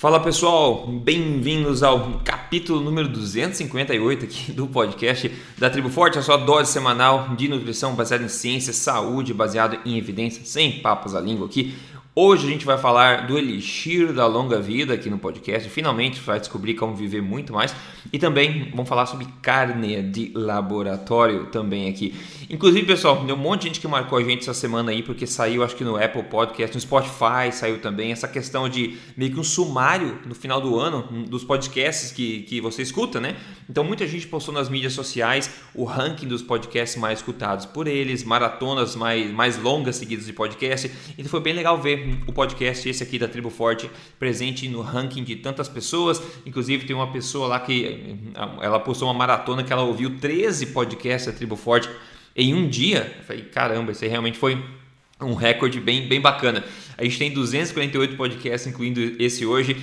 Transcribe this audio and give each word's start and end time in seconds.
Fala 0.00 0.20
pessoal, 0.20 0.86
bem-vindos 0.86 1.82
ao 1.82 2.20
capítulo 2.20 2.80
número 2.80 3.08
258 3.08 4.24
aqui 4.26 4.52
do 4.52 4.68
podcast 4.68 5.28
da 5.58 5.68
Tribo 5.68 5.90
Forte, 5.90 6.20
a 6.20 6.22
sua 6.22 6.36
dose 6.36 6.70
semanal 6.70 7.34
de 7.34 7.48
nutrição 7.48 7.96
baseada 7.96 8.22
em 8.22 8.28
ciência, 8.28 8.72
saúde, 8.72 9.34
baseada 9.34 9.80
em 9.84 9.98
evidência, 9.98 10.44
sem 10.44 10.78
papas 10.78 11.16
à 11.16 11.20
língua 11.20 11.46
aqui. 11.46 11.74
Hoje 12.20 12.48
a 12.48 12.50
gente 12.50 12.66
vai 12.66 12.76
falar 12.76 13.28
do 13.28 13.38
elixir 13.38 14.12
da 14.12 14.26
longa 14.26 14.60
vida 14.60 14.92
aqui 14.92 15.08
no 15.08 15.20
podcast. 15.20 15.70
Finalmente 15.70 16.18
vai 16.18 16.40
descobrir 16.40 16.74
como 16.74 16.92
viver 16.92 17.22
muito 17.22 17.52
mais. 17.52 17.72
E 18.12 18.18
também 18.18 18.70
vamos 18.70 18.88
falar 18.88 19.06
sobre 19.06 19.28
carne 19.40 20.02
de 20.02 20.32
laboratório 20.34 21.46
também 21.46 21.88
aqui. 21.88 22.12
Inclusive, 22.50 22.84
pessoal, 22.86 23.24
tem 23.24 23.32
um 23.32 23.36
monte 23.36 23.60
de 23.60 23.66
gente 23.68 23.80
que 23.80 23.86
marcou 23.86 24.18
a 24.18 24.24
gente 24.24 24.40
essa 24.40 24.54
semana 24.54 24.90
aí, 24.90 25.00
porque 25.00 25.28
saiu, 25.28 25.62
acho 25.62 25.76
que 25.76 25.84
no 25.84 25.94
Apple 25.94 26.24
Podcast, 26.24 26.74
no 26.74 26.80
Spotify 26.80 27.52
saiu 27.52 27.80
também, 27.80 28.10
essa 28.10 28.26
questão 28.26 28.68
de 28.68 28.96
meio 29.16 29.32
que 29.32 29.38
um 29.38 29.44
sumário 29.44 30.18
no 30.26 30.34
final 30.34 30.60
do 30.60 30.76
ano 30.76 31.02
dos 31.28 31.44
podcasts 31.44 32.10
que, 32.10 32.42
que 32.42 32.60
você 32.60 32.82
escuta, 32.82 33.20
né? 33.20 33.36
Então, 33.70 33.84
muita 33.84 34.06
gente 34.08 34.26
postou 34.26 34.52
nas 34.52 34.68
mídias 34.68 34.94
sociais 34.94 35.50
o 35.74 35.84
ranking 35.84 36.26
dos 36.26 36.42
podcasts 36.42 36.98
mais 36.98 37.18
escutados 37.18 37.66
por 37.66 37.86
eles, 37.86 38.24
maratonas 38.24 38.96
mais, 38.96 39.30
mais 39.30 39.56
longas 39.62 39.96
seguidas 39.96 40.26
de 40.26 40.32
podcast. 40.32 40.90
Então, 41.18 41.30
foi 41.30 41.40
bem 41.40 41.52
legal 41.52 41.78
ver 41.80 42.07
o 42.26 42.32
podcast, 42.32 42.88
esse 42.88 43.02
aqui 43.02 43.18
da 43.18 43.28
Tribo 43.28 43.50
Forte, 43.50 43.90
presente 44.18 44.68
no 44.68 44.80
ranking 44.80 45.24
de 45.24 45.36
tantas 45.36 45.68
pessoas. 45.68 46.22
Inclusive, 46.46 46.86
tem 46.86 46.94
uma 46.94 47.10
pessoa 47.12 47.48
lá 47.48 47.60
que 47.60 48.16
ela 48.60 48.78
postou 48.80 49.08
uma 49.08 49.14
maratona 49.14 49.64
que 49.64 49.72
ela 49.72 49.82
ouviu 49.82 50.18
13 50.18 50.66
podcasts 50.66 51.26
da 51.26 51.36
Tribo 51.36 51.56
Forte 51.56 51.88
em 52.36 52.54
um 52.54 52.68
dia. 52.68 53.14
Eu 53.18 53.24
falei, 53.24 53.42
caramba, 53.42 53.92
isso 53.92 54.04
aí 54.04 54.10
realmente 54.10 54.38
foi 54.38 54.62
um 55.20 55.34
recorde 55.34 55.80
bem, 55.80 56.06
bem 56.06 56.20
bacana. 56.20 56.64
A 56.96 57.04
gente 57.04 57.18
tem 57.18 57.30
248 57.32 58.16
podcasts, 58.16 58.66
incluindo 58.66 59.00
esse 59.18 59.44
hoje. 59.44 59.76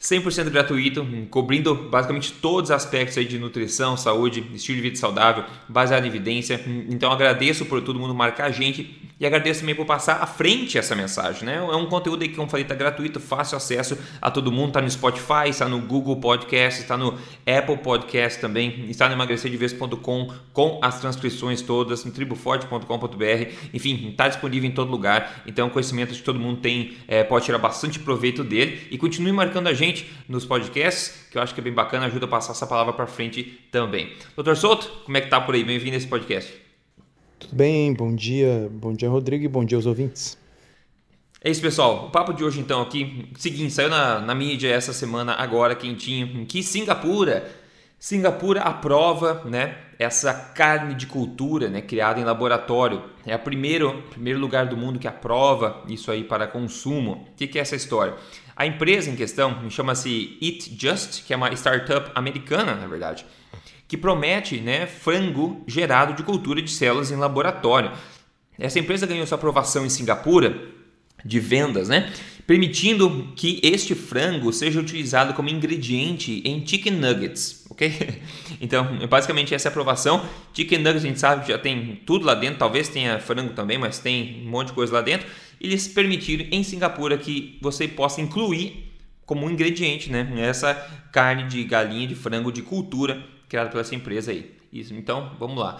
100% 0.00 0.48
gratuito, 0.48 1.06
cobrindo 1.28 1.74
basicamente 1.74 2.32
todos 2.32 2.70
os 2.70 2.74
aspectos 2.74 3.18
aí 3.18 3.24
de 3.26 3.38
nutrição, 3.38 3.98
saúde, 3.98 4.42
estilo 4.54 4.76
de 4.76 4.82
vida 4.82 4.96
saudável, 4.96 5.44
baseado 5.68 6.04
em 6.04 6.08
evidência. 6.08 6.58
Então 6.88 7.12
agradeço 7.12 7.66
por 7.66 7.82
todo 7.82 7.98
mundo 7.98 8.14
marcar 8.14 8.46
a 8.46 8.50
gente 8.50 8.98
e 9.20 9.26
agradeço 9.26 9.60
também 9.60 9.74
por 9.74 9.84
passar 9.84 10.22
à 10.22 10.26
frente 10.26 10.78
essa 10.78 10.96
mensagem. 10.96 11.44
Né? 11.44 11.56
É 11.56 11.76
um 11.76 11.86
conteúdo 11.86 12.22
que, 12.22 12.34
como 12.34 12.48
falei, 12.48 12.64
está 12.64 12.74
gratuito, 12.74 13.20
fácil 13.20 13.56
acesso 13.56 13.98
a 14.22 14.30
todo 14.30 14.50
mundo. 14.50 14.68
Está 14.68 14.80
no 14.80 14.90
Spotify, 14.90 15.48
está 15.48 15.68
no 15.68 15.78
Google 15.80 16.16
Podcast, 16.16 16.80
está 16.80 16.96
no 16.96 17.18
Apple 17.46 17.76
Podcast 17.76 18.40
também, 18.40 18.86
está 18.88 19.06
no 19.06 19.14
emagrecerdeves.com 19.14 20.32
com 20.54 20.80
as 20.82 20.98
transcrições 21.00 21.60
todas, 21.60 22.04
no 22.04 22.10
triboforte.com.br. 22.10 23.52
Enfim, 23.74 24.08
está 24.10 24.28
disponível 24.28 24.68
em 24.68 24.72
todo 24.72 24.90
lugar. 24.90 25.42
Então, 25.46 25.66
é 25.66 25.68
um 25.68 25.70
conhecimento 25.70 26.14
que 26.14 26.22
todo 26.22 26.38
mundo 26.38 26.60
tem, 26.60 26.96
é, 27.06 27.22
pode 27.22 27.44
tirar 27.44 27.58
bastante 27.58 27.98
proveito 27.98 28.42
dele. 28.42 28.88
E 28.90 28.96
continue 28.96 29.32
marcando 29.32 29.66
a 29.66 29.74
gente 29.74 29.90
gente 29.90 30.10
nos 30.28 30.44
podcasts, 30.44 31.26
que 31.30 31.38
eu 31.38 31.42
acho 31.42 31.54
que 31.54 31.60
é 31.60 31.64
bem 31.64 31.72
bacana, 31.72 32.06
ajuda 32.06 32.26
a 32.26 32.28
passar 32.28 32.52
essa 32.52 32.66
palavra 32.66 32.92
para 32.92 33.06
frente 33.06 33.42
também. 33.70 34.12
Doutor 34.34 34.56
Souto, 34.56 34.88
como 35.04 35.16
é 35.16 35.20
que 35.20 35.28
tá 35.28 35.40
por 35.40 35.54
aí? 35.54 35.64
Bem-vindo 35.64 35.94
a 35.94 35.98
esse 35.98 36.06
podcast. 36.06 36.69
Tudo 37.40 37.56
bem, 37.56 37.94
bom 37.94 38.14
dia, 38.14 38.68
bom 38.70 38.92
dia 38.92 39.08
Rodrigo 39.08 39.42
e 39.46 39.48
bom 39.48 39.64
dia 39.64 39.78
aos 39.78 39.86
ouvintes. 39.86 40.38
É 41.42 41.50
isso, 41.50 41.62
pessoal. 41.62 42.08
O 42.08 42.10
papo 42.10 42.34
de 42.34 42.44
hoje, 42.44 42.60
então, 42.60 42.82
aqui, 42.82 43.30
seguinte, 43.38 43.72
saiu 43.72 43.88
na, 43.88 44.20
na 44.20 44.34
mídia 44.34 44.68
essa 44.68 44.92
semana, 44.92 45.32
agora, 45.32 45.74
quentinho, 45.74 46.44
que 46.44 46.62
Singapura, 46.62 47.50
Singapura 47.98 48.60
aprova, 48.60 49.42
né, 49.46 49.74
essa 49.98 50.34
carne 50.34 50.94
de 50.94 51.06
cultura, 51.06 51.70
né, 51.70 51.80
criada 51.80 52.20
em 52.20 52.24
laboratório. 52.24 53.02
É 53.24 53.34
o 53.34 53.38
primeiro, 53.38 54.02
primeiro 54.10 54.38
lugar 54.38 54.66
do 54.66 54.76
mundo 54.76 54.98
que 54.98 55.08
aprova 55.08 55.82
isso 55.88 56.10
aí 56.10 56.22
para 56.22 56.46
consumo. 56.46 57.26
O 57.32 57.36
que, 57.36 57.46
que 57.46 57.58
é 57.58 57.62
essa 57.62 57.74
história? 57.74 58.16
A 58.54 58.66
empresa 58.66 59.08
em 59.08 59.16
questão 59.16 59.70
chama-se 59.70 60.36
Eat 60.42 60.76
Just, 60.78 61.24
que 61.24 61.32
é 61.32 61.36
uma 61.38 61.50
startup 61.54 62.10
americana, 62.14 62.74
na 62.74 62.86
verdade, 62.86 63.24
que 63.90 63.96
promete 63.96 64.60
né, 64.60 64.86
frango 64.86 65.64
gerado 65.66 66.14
de 66.14 66.22
cultura 66.22 66.62
de 66.62 66.70
células 66.70 67.10
em 67.10 67.16
laboratório. 67.16 67.90
Essa 68.56 68.78
empresa 68.78 69.04
ganhou 69.04 69.26
sua 69.26 69.36
aprovação 69.36 69.84
em 69.84 69.88
Singapura 69.88 70.62
de 71.24 71.40
vendas, 71.40 71.88
né? 71.88 72.08
Permitindo 72.46 73.32
que 73.34 73.58
este 73.64 73.96
frango 73.96 74.52
seja 74.52 74.78
utilizado 74.78 75.34
como 75.34 75.48
ingrediente 75.48 76.40
em 76.44 76.64
chicken 76.64 76.92
nuggets, 76.92 77.66
ok? 77.68 77.92
Então, 78.62 78.86
basicamente 79.08 79.56
essa 79.56 79.66
é 79.66 79.70
a 79.70 79.72
aprovação. 79.72 80.24
Chicken 80.54 80.78
nuggets 80.78 81.04
a 81.04 81.08
gente 81.08 81.18
sabe 81.18 81.44
que 81.44 81.50
já 81.50 81.58
tem 81.58 82.00
tudo 82.06 82.24
lá 82.24 82.36
dentro, 82.36 82.60
talvez 82.60 82.88
tenha 82.88 83.18
frango 83.18 83.54
também, 83.54 83.76
mas 83.76 83.98
tem 83.98 84.44
um 84.46 84.50
monte 84.50 84.68
de 84.68 84.74
coisa 84.74 84.92
lá 84.92 85.02
dentro 85.02 85.26
eles 85.60 85.86
permitiram 85.88 86.46
em 86.50 86.62
Singapura 86.62 87.18
que 87.18 87.58
você 87.60 87.86
possa 87.86 88.20
incluir 88.20 88.94
como 89.26 89.50
ingrediente, 89.50 90.10
né? 90.10 90.26
Essa 90.38 90.74
carne 91.12 91.48
de 91.48 91.62
galinha, 91.64 92.06
de 92.06 92.14
frango 92.14 92.50
de 92.50 92.62
cultura 92.62 93.22
criada 93.50 93.68
pela 93.68 93.82
essa 93.82 93.94
empresa 93.94 94.30
aí. 94.30 94.54
Isso, 94.72 94.94
então, 94.94 95.34
vamos 95.38 95.58
lá. 95.58 95.78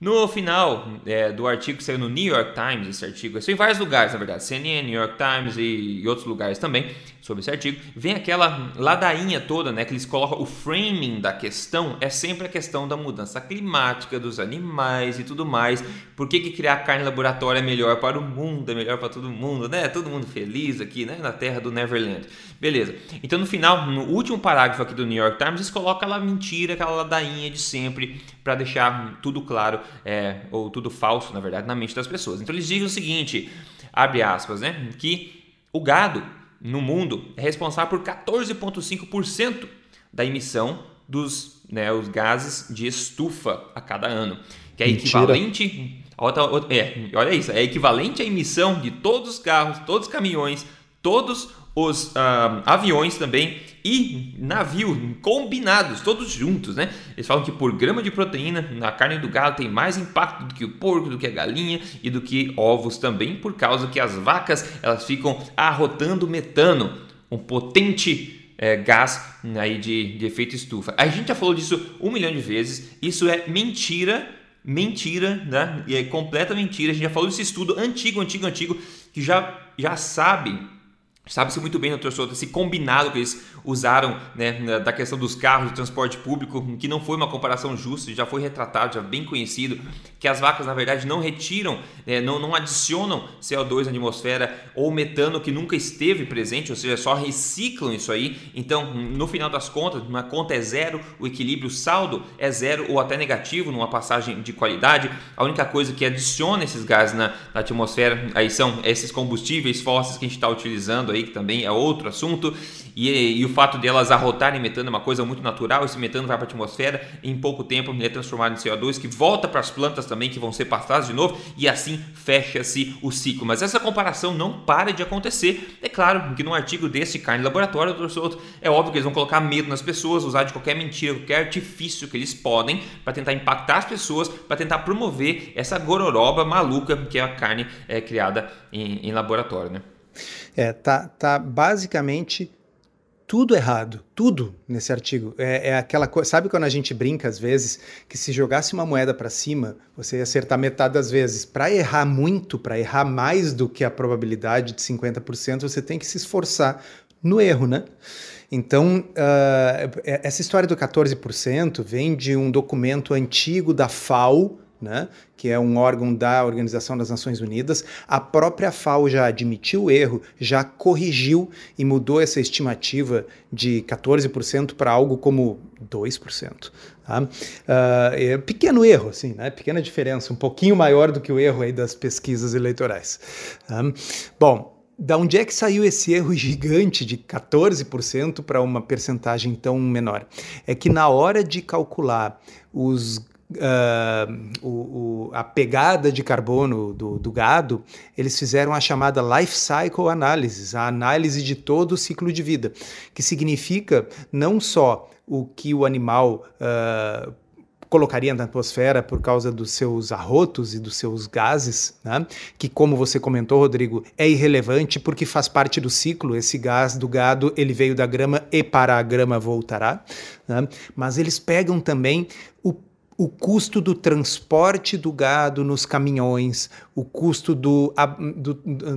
No 0.00 0.26
final 0.26 0.88
é, 1.04 1.30
do 1.30 1.46
artigo 1.46 1.76
que 1.76 1.84
saiu 1.84 1.98
no 1.98 2.08
New 2.08 2.24
York 2.24 2.54
Times, 2.54 2.88
esse 2.88 3.04
artigo, 3.04 3.36
isso 3.36 3.50
em 3.50 3.54
vários 3.54 3.78
lugares, 3.78 4.14
na 4.14 4.18
verdade, 4.18 4.42
CNN, 4.42 4.82
New 4.86 4.98
York 4.98 5.16
Times 5.18 5.58
e, 5.58 6.00
e, 6.00 6.08
outros 6.08 6.26
lugares 6.26 6.56
também, 6.56 6.86
sobre 7.20 7.42
esse 7.42 7.50
artigo, 7.50 7.78
vem 7.94 8.14
aquela 8.14 8.72
ladainha 8.76 9.42
toda, 9.42 9.70
né, 9.70 9.84
que 9.84 9.92
eles 9.92 10.06
colocam 10.06 10.40
o 10.40 10.46
framing 10.46 11.20
da 11.20 11.34
questão, 11.34 11.98
é 12.00 12.08
sempre 12.08 12.46
a 12.46 12.48
questão 12.48 12.88
da 12.88 12.96
mudança 12.96 13.42
climática, 13.42 14.18
dos 14.18 14.40
animais 14.40 15.18
e 15.18 15.22
tudo 15.22 15.44
mais. 15.44 15.84
Por 16.16 16.26
que, 16.26 16.40
que 16.40 16.52
criar 16.52 16.76
carne 16.78 17.02
em 17.02 17.04
laboratório 17.04 17.58
é 17.58 17.62
melhor 17.62 17.96
para 17.96 18.18
o 18.18 18.22
mundo, 18.22 18.72
é 18.72 18.74
melhor 18.74 18.96
para 18.96 19.10
todo 19.10 19.28
mundo, 19.28 19.68
né? 19.68 19.86
Todo 19.86 20.08
mundo 20.08 20.26
feliz 20.26 20.80
aqui, 20.80 21.04
né, 21.04 21.18
na 21.20 21.30
terra 21.30 21.60
do 21.60 21.70
Neverland. 21.70 22.26
Beleza. 22.58 22.94
Então, 23.22 23.38
no 23.38 23.46
final, 23.46 23.86
no 23.86 24.04
último 24.04 24.38
parágrafo 24.38 24.82
aqui 24.82 24.94
do 24.94 25.04
New 25.04 25.22
York 25.22 25.36
Times, 25.36 25.60
eles 25.60 25.70
colocam 25.70 25.96
aquela 25.96 26.18
mentira, 26.18 26.72
aquela 26.72 26.90
ladainha 26.90 27.50
de 27.50 27.58
sempre, 27.58 28.20
para 28.42 28.54
deixar 28.54 29.18
tudo 29.20 29.42
claro 29.42 29.80
é, 30.04 30.42
ou 30.50 30.70
tudo 30.70 30.90
falso, 30.90 31.32
na 31.32 31.40
verdade, 31.40 31.66
na 31.66 31.74
mente 31.74 31.94
das 31.94 32.06
pessoas. 32.06 32.40
Então 32.40 32.54
eles 32.54 32.66
dizem 32.66 32.84
o 32.84 32.88
seguinte, 32.88 33.50
abre 33.92 34.22
aspas, 34.22 34.60
né, 34.60 34.90
que 34.98 35.44
o 35.72 35.80
gado 35.80 36.22
no 36.60 36.80
mundo 36.80 37.32
é 37.36 37.42
responsável 37.42 37.98
por 37.98 38.06
14,5% 38.06 39.66
da 40.12 40.24
emissão 40.24 40.84
dos 41.08 41.62
né, 41.70 41.92
os 41.92 42.08
gases 42.08 42.74
de 42.74 42.86
estufa 42.86 43.64
a 43.74 43.80
cada 43.80 44.08
ano, 44.08 44.38
que 44.76 44.82
é 44.82 44.86
Mentira. 44.86 45.06
equivalente 45.06 46.04
é, 46.68 47.16
olha 47.16 47.34
isso, 47.34 47.50
é 47.50 47.62
equivalente 47.62 48.20
à 48.20 48.24
emissão 48.24 48.80
de 48.80 48.90
todos 48.90 49.30
os 49.30 49.38
carros, 49.38 49.78
todos 49.86 50.06
os 50.06 50.12
caminhões, 50.12 50.66
todos 51.00 51.48
os 51.74 52.08
uh, 52.08 52.62
aviões 52.66 53.16
também 53.16 53.58
e 53.84 54.34
navio 54.38 55.16
combinados, 55.22 56.00
todos 56.00 56.30
juntos, 56.30 56.76
né? 56.76 56.90
Eles 57.16 57.26
falam 57.26 57.44
que 57.44 57.52
por 57.52 57.72
grama 57.72 58.02
de 58.02 58.10
proteína, 58.10 58.68
a 58.82 58.92
carne 58.92 59.18
do 59.18 59.28
gado 59.28 59.56
tem 59.56 59.68
mais 59.68 59.96
impacto 59.96 60.44
do 60.44 60.54
que 60.54 60.64
o 60.64 60.72
porco, 60.72 61.08
do 61.08 61.18
que 61.18 61.26
a 61.26 61.30
galinha 61.30 61.80
e 62.02 62.10
do 62.10 62.20
que 62.20 62.52
ovos 62.56 62.98
também, 62.98 63.36
por 63.36 63.54
causa 63.54 63.88
que 63.88 63.98
as 63.98 64.14
vacas 64.14 64.78
elas 64.82 65.04
ficam 65.04 65.42
arrotando 65.56 66.28
metano, 66.28 66.98
um 67.30 67.38
potente 67.38 68.52
é, 68.58 68.76
gás 68.76 69.38
aí 69.58 69.78
de, 69.78 70.18
de 70.18 70.26
efeito 70.26 70.54
estufa. 70.54 70.94
A 70.98 71.06
gente 71.06 71.28
já 71.28 71.34
falou 71.34 71.54
disso 71.54 71.96
um 72.00 72.10
milhão 72.10 72.30
de 72.30 72.40
vezes. 72.40 72.96
Isso 73.00 73.28
é 73.28 73.46
mentira, 73.48 74.28
mentira, 74.62 75.36
né? 75.46 75.82
E 75.86 75.96
é 75.96 76.04
completa 76.04 76.54
mentira. 76.54 76.90
A 76.90 76.94
gente 76.94 77.04
já 77.04 77.10
falou 77.10 77.28
desse 77.28 77.42
estudo 77.42 77.78
antigo, 77.78 78.20
antigo, 78.20 78.46
antigo 78.46 78.78
que 79.12 79.22
já 79.22 79.58
já 79.78 79.96
sabe 79.96 80.58
Sabe-se 81.26 81.60
muito 81.60 81.78
bem, 81.78 81.90
doutor 81.90 82.10
Souto, 82.10 82.32
esse 82.32 82.48
combinado 82.48 83.12
que 83.12 83.18
eles 83.18 83.44
usaram 83.64 84.18
né, 84.34 84.80
da 84.80 84.92
questão 84.92 85.16
dos 85.16 85.34
carros 85.36 85.68
de 85.68 85.74
transporte 85.76 86.16
público, 86.16 86.76
que 86.76 86.88
não 86.88 87.00
foi 87.00 87.16
uma 87.16 87.28
comparação 87.28 87.76
justa, 87.76 88.12
já 88.12 88.26
foi 88.26 88.40
retratado, 88.40 88.94
já 88.94 89.00
bem 89.00 89.24
conhecido, 89.24 89.78
que 90.18 90.26
as 90.26 90.40
vacas 90.40 90.66
na 90.66 90.74
verdade 90.74 91.06
não 91.06 91.20
retiram, 91.20 91.78
né, 92.04 92.20
não, 92.20 92.40
não 92.40 92.52
adicionam 92.54 93.28
CO2 93.40 93.84
na 93.84 93.90
atmosfera 93.90 94.72
ou 94.74 94.90
metano 94.90 95.40
que 95.40 95.52
nunca 95.52 95.76
esteve 95.76 96.24
presente, 96.24 96.72
ou 96.72 96.76
seja, 96.76 96.96
só 96.96 97.14
reciclam 97.14 97.94
isso 97.94 98.10
aí. 98.10 98.50
Então, 98.54 98.92
no 98.92 99.28
final 99.28 99.48
das 99.48 99.68
contas, 99.68 100.02
uma 100.02 100.24
conta 100.24 100.54
é 100.54 100.60
zero, 100.60 101.00
o 101.20 101.26
equilíbrio, 101.28 101.68
o 101.68 101.70
saldo 101.70 102.24
é 102.38 102.50
zero 102.50 102.90
ou 102.90 102.98
até 102.98 103.16
negativo 103.16 103.70
numa 103.70 103.88
passagem 103.88 104.42
de 104.42 104.52
qualidade. 104.52 105.08
A 105.36 105.44
única 105.44 105.64
coisa 105.64 105.92
que 105.92 106.04
adiciona 106.04 106.64
esses 106.64 106.82
gases 106.82 107.16
na, 107.16 107.34
na 107.54 107.60
atmosfera 107.60 108.30
aí 108.34 108.50
são 108.50 108.80
esses 108.82 109.12
combustíveis 109.12 109.80
fósseis 109.80 110.18
que 110.18 110.24
a 110.24 110.28
gente 110.28 110.36
está 110.36 110.48
utilizando 110.48 111.09
aí, 111.10 111.24
que 111.24 111.30
também 111.30 111.64
é 111.64 111.70
outro 111.70 112.08
assunto. 112.08 112.54
E, 112.96 113.40
e, 113.40 113.44
o 113.44 113.48
fato 113.48 113.78
delas 113.78 114.10
arrotarem 114.10 114.60
metano 114.60 114.88
é 114.88 114.90
uma 114.90 115.00
coisa 115.00 115.24
muito 115.24 115.42
natural. 115.42 115.84
Esse 115.84 115.98
metano 115.98 116.26
vai 116.26 116.36
para 116.36 116.46
a 116.46 116.48
atmosfera 116.48 117.06
em 117.22 117.36
pouco 117.38 117.64
tempo 117.64 117.92
ele 117.92 118.04
é 118.04 118.08
transformado 118.08 118.52
em 118.52 118.56
CO2 118.56 119.00
que 119.00 119.08
volta 119.08 119.46
para 119.46 119.60
as 119.60 119.70
plantas 119.70 120.06
também 120.06 120.28
que 120.28 120.38
vão 120.38 120.52
ser 120.52 120.66
pastadas 120.66 121.06
de 121.06 121.12
novo 121.12 121.38
e 121.56 121.68
assim 121.68 121.98
fecha-se 122.14 122.96
o 123.02 123.10
ciclo. 123.10 123.46
Mas 123.46 123.62
essa 123.62 123.78
comparação 123.78 124.34
não 124.34 124.60
para 124.60 124.92
de 124.92 125.02
acontecer. 125.02 125.78
É 125.82 125.88
claro 125.88 126.34
que 126.34 126.42
num 126.42 126.54
artigo 126.54 126.88
desse 126.88 127.18
carne 127.18 127.44
laboratório, 127.44 127.92
doutor 127.92 128.10
Souto, 128.10 128.40
é 128.60 128.70
óbvio 128.70 128.92
que 128.92 128.98
eles 128.98 129.04
vão 129.04 129.12
colocar 129.12 129.40
medo 129.40 129.68
nas 129.68 129.82
pessoas, 129.82 130.24
usar 130.24 130.44
de 130.44 130.52
qualquer 130.52 130.74
mentira, 130.74 131.14
qualquer 131.14 131.38
artifício 131.46 132.08
que 132.08 132.16
eles 132.16 132.34
podem 132.34 132.82
para 133.04 133.12
tentar 133.12 133.32
impactar 133.32 133.78
as 133.78 133.84
pessoas, 133.84 134.28
para 134.28 134.56
tentar 134.56 134.80
promover 134.80 135.52
essa 135.54 135.78
gororoba 135.78 136.44
maluca 136.44 136.96
que 136.96 137.18
é 137.18 137.22
a 137.22 137.34
carne 137.34 137.66
é, 137.88 138.00
criada 138.00 138.50
em, 138.72 139.06
em 139.06 139.12
laboratório, 139.12 139.70
né? 139.70 139.82
É, 140.56 140.72
tá, 140.72 141.08
tá 141.08 141.38
basicamente 141.38 142.50
tudo 143.30 143.54
errado, 143.54 144.02
tudo 144.12 144.56
nesse 144.66 144.90
artigo. 144.90 145.34
É, 145.38 145.68
é 145.68 145.78
aquela 145.78 146.08
coisa, 146.08 146.28
sabe 146.28 146.48
quando 146.48 146.64
a 146.64 146.68
gente 146.68 146.92
brinca 146.92 147.28
às 147.28 147.38
vezes 147.38 147.78
que 148.08 148.18
se 148.18 148.32
jogasse 148.32 148.74
uma 148.74 148.84
moeda 148.84 149.14
para 149.14 149.30
cima, 149.30 149.76
você 149.96 150.16
ia 150.16 150.24
acertar 150.24 150.58
metade 150.58 150.94
das 150.94 151.12
vezes. 151.12 151.44
Para 151.44 151.70
errar 151.70 152.04
muito, 152.04 152.58
para 152.58 152.76
errar 152.76 153.04
mais 153.04 153.52
do 153.52 153.68
que 153.68 153.84
a 153.84 153.90
probabilidade 153.90 154.72
de 154.72 154.82
50%, 154.82 155.60
você 155.60 155.80
tem 155.80 155.96
que 155.96 156.04
se 156.04 156.16
esforçar 156.16 156.82
no 157.22 157.40
erro, 157.40 157.68
né? 157.68 157.84
Então, 158.50 159.04
uh, 159.10 160.00
essa 160.04 160.40
história 160.40 160.66
do 160.66 160.76
14% 160.76 161.84
vem 161.84 162.16
de 162.16 162.36
um 162.36 162.50
documento 162.50 163.14
antigo 163.14 163.72
da 163.72 163.88
FAO, 163.88 164.58
né, 164.80 165.08
que 165.36 165.48
é 165.48 165.58
um 165.58 165.76
órgão 165.76 166.14
da 166.14 166.44
Organização 166.44 166.96
das 166.96 167.10
Nações 167.10 167.40
Unidas, 167.40 167.84
a 168.06 168.20
própria 168.20 168.72
FAO 168.72 169.08
já 169.08 169.26
admitiu 169.26 169.84
o 169.84 169.90
erro, 169.90 170.22
já 170.38 170.64
corrigiu 170.64 171.50
e 171.78 171.84
mudou 171.84 172.20
essa 172.20 172.40
estimativa 172.40 173.26
de 173.52 173.84
14% 173.86 174.74
para 174.74 174.90
algo 174.90 175.16
como 175.18 175.60
2%. 175.90 176.70
Tá? 177.06 177.22
Uh, 177.22 177.28
é 178.14 178.38
pequeno 178.38 178.84
erro, 178.84 179.08
assim, 179.08 179.34
né? 179.34 179.50
pequena 179.50 179.82
diferença, 179.82 180.32
um 180.32 180.36
pouquinho 180.36 180.76
maior 180.76 181.10
do 181.10 181.20
que 181.20 181.32
o 181.32 181.38
erro 181.38 181.62
aí 181.62 181.72
das 181.72 181.94
pesquisas 181.94 182.54
eleitorais. 182.54 183.20
Tá? 183.66 183.82
Bom, 184.38 184.80
da 185.00 185.16
onde 185.16 185.38
é 185.38 185.44
que 185.46 185.54
saiu 185.54 185.82
esse 185.82 186.12
erro 186.12 186.34
gigante 186.34 187.06
de 187.06 187.16
14% 187.16 188.42
para 188.42 188.60
uma 188.60 188.82
percentagem 188.82 189.54
tão 189.54 189.78
menor? 189.78 190.26
É 190.66 190.74
que 190.74 190.90
na 190.90 191.08
hora 191.08 191.42
de 191.42 191.62
calcular 191.62 192.38
os 192.72 193.18
Uh, 193.50 194.48
o, 194.62 194.68
o, 194.68 195.30
a 195.34 195.42
pegada 195.42 196.12
de 196.12 196.22
carbono 196.22 196.94
do, 196.94 197.18
do, 197.18 197.32
gado, 197.32 197.82
eles 198.16 198.38
fizeram 198.38 198.72
a 198.72 198.80
chamada 198.80 199.20
Life 199.20 199.56
Cycle 199.56 200.08
Analysis, 200.08 200.74
a 200.76 200.86
análise 200.86 201.42
de 201.42 201.56
todo 201.56 201.92
o 201.92 201.96
ciclo 201.96 202.32
de 202.32 202.44
vida, 202.44 202.72
que 203.12 203.24
significa 203.24 204.06
não 204.30 204.60
só 204.60 205.10
o 205.26 205.46
que 205.46 205.74
o 205.74 205.84
animal 205.84 206.44
uh, 206.60 207.32
colocaria 207.90 208.32
na 208.32 208.44
atmosfera 208.44 209.02
por 209.02 209.20
causa 209.20 209.50
dos 209.50 209.72
seus 209.72 210.12
arrotos 210.12 210.74
e 210.74 210.78
dos 210.78 210.96
seus 210.96 211.26
gases, 211.26 211.98
né? 212.04 212.24
que, 212.56 212.68
como 212.68 212.96
você 212.96 213.18
comentou, 213.18 213.58
Rodrigo, 213.58 214.04
é 214.16 214.28
irrelevante 214.28 215.00
porque 215.00 215.26
faz 215.26 215.48
parte 215.48 215.80
do 215.80 215.90
ciclo. 215.90 216.36
Esse 216.36 216.56
gás 216.56 216.96
do 216.96 217.08
gado 217.08 217.52
ele 217.56 217.72
veio 217.72 217.94
da 217.94 218.06
grama 218.06 218.42
e 218.52 218.62
para 218.62 218.96
a 218.96 219.02
grama 219.02 219.40
voltará. 219.40 220.04
Né? 220.46 220.68
Mas 220.94 221.18
eles 221.18 221.40
pegam 221.40 221.80
também 221.80 222.28
o 222.62 222.72
o 223.20 223.28
custo 223.28 223.82
do 223.82 223.94
transporte 223.94 224.96
do 224.96 225.12
gado 225.12 225.62
nos 225.62 225.84
caminhões, 225.84 226.70
o 226.94 227.04
custo 227.04 227.54
do, 227.54 227.92
a, 227.94 228.06
do, 228.06 228.54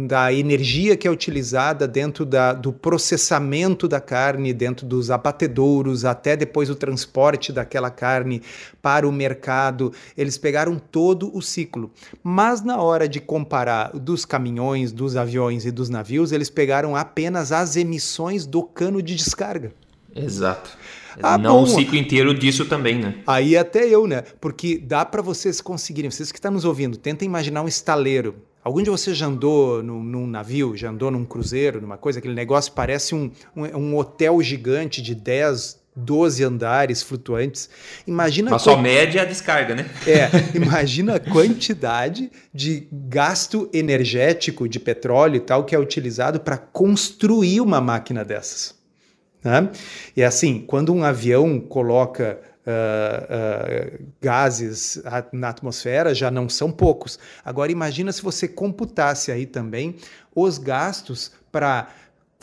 da 0.07 0.31
energia 0.31 0.95
que 0.95 1.05
é 1.05 1.11
utilizada 1.11 1.85
dentro 1.85 2.25
da, 2.25 2.53
do 2.53 2.71
processamento 2.71 3.85
da 3.85 3.99
carne, 3.99 4.53
dentro 4.53 4.87
dos 4.87 5.11
abatedouros, 5.11 6.05
até 6.05 6.37
depois 6.37 6.69
o 6.69 6.75
transporte 6.75 7.51
daquela 7.51 7.91
carne 7.91 8.41
para 8.81 9.05
o 9.05 9.11
mercado. 9.11 9.91
Eles 10.15 10.37
pegaram 10.37 10.79
todo 10.79 11.29
o 11.35 11.41
ciclo. 11.41 11.91
Mas 12.23 12.63
na 12.63 12.81
hora 12.81 13.09
de 13.09 13.19
comparar 13.19 13.91
dos 13.91 14.23
caminhões, 14.23 14.93
dos 14.93 15.17
aviões 15.17 15.65
e 15.65 15.71
dos 15.71 15.89
navios, 15.89 16.31
eles 16.31 16.49
pegaram 16.49 16.95
apenas 16.95 17.51
as 17.51 17.75
emissões 17.75 18.45
do 18.45 18.63
cano 18.63 19.01
de 19.01 19.17
descarga. 19.17 19.73
Exato. 20.15 20.77
Ah, 21.21 21.37
não 21.37 21.57
bom. 21.57 21.63
o 21.63 21.67
ciclo 21.67 21.95
inteiro 21.95 22.33
disso 22.33 22.65
também, 22.65 22.99
né? 22.99 23.15
Aí 23.27 23.55
até 23.57 23.87
eu, 23.87 24.07
né? 24.07 24.23
Porque 24.39 24.77
dá 24.77 25.05
para 25.05 25.21
vocês 25.21 25.61
conseguirem, 25.61 26.09
vocês 26.09 26.31
que 26.31 26.37
estão 26.37 26.51
nos 26.51 26.65
ouvindo, 26.65 26.97
tentem 26.97 27.27
imaginar 27.27 27.61
um 27.61 27.67
estaleiro. 27.67 28.35
Algum 28.63 28.81
de 28.81 28.89
vocês 28.89 29.17
já 29.17 29.25
andou 29.25 29.83
num, 29.83 30.01
num, 30.01 30.25
navio, 30.25 30.75
já 30.75 30.89
andou 30.89 31.11
num 31.11 31.25
cruzeiro, 31.25 31.81
numa 31.81 31.97
coisa, 31.97 32.19
aquele 32.19 32.33
negócio 32.33 32.71
parece 32.71 33.13
um, 33.13 33.29
um, 33.55 33.63
um 33.77 33.97
hotel 33.97 34.41
gigante 34.41 35.01
de 35.01 35.13
10, 35.13 35.83
12 35.95 36.43
andares 36.43 37.03
flutuantes. 37.03 37.69
Imagina 38.07 38.51
Mas 38.51 38.61
só 38.61 38.77
média 38.77 39.19
é 39.19 39.23
a 39.23 39.25
descarga, 39.25 39.75
né? 39.75 39.85
É, 40.07 40.29
imagina 40.55 41.15
a 41.15 41.19
quantidade 41.19 42.31
de 42.53 42.87
gasto 42.91 43.69
energético 43.73 44.67
de 44.67 44.79
petróleo 44.79 45.35
e 45.35 45.41
tal 45.41 45.65
que 45.65 45.75
é 45.75 45.79
utilizado 45.79 46.39
para 46.39 46.57
construir 46.57 47.59
uma 47.59 47.81
máquina 47.81 48.23
dessas. 48.23 48.81
Né? 49.43 49.69
E 50.15 50.23
assim, 50.23 50.61
quando 50.61 50.93
um 50.93 51.03
avião 51.03 51.59
coloca 51.59 52.39
uh, 52.65 53.97
uh, 53.97 54.05
gases 54.21 55.01
na 55.31 55.49
atmosfera, 55.49 56.15
já 56.15 56.31
não 56.31 56.47
são 56.47 56.71
poucos. 56.71 57.19
Agora, 57.43 57.71
imagina 57.71 58.11
se 58.11 58.21
você 58.21 58.47
computasse 58.47 59.31
aí 59.31 59.45
também 59.45 59.97
os 60.35 60.57
gastos 60.57 61.31
para 61.51 61.87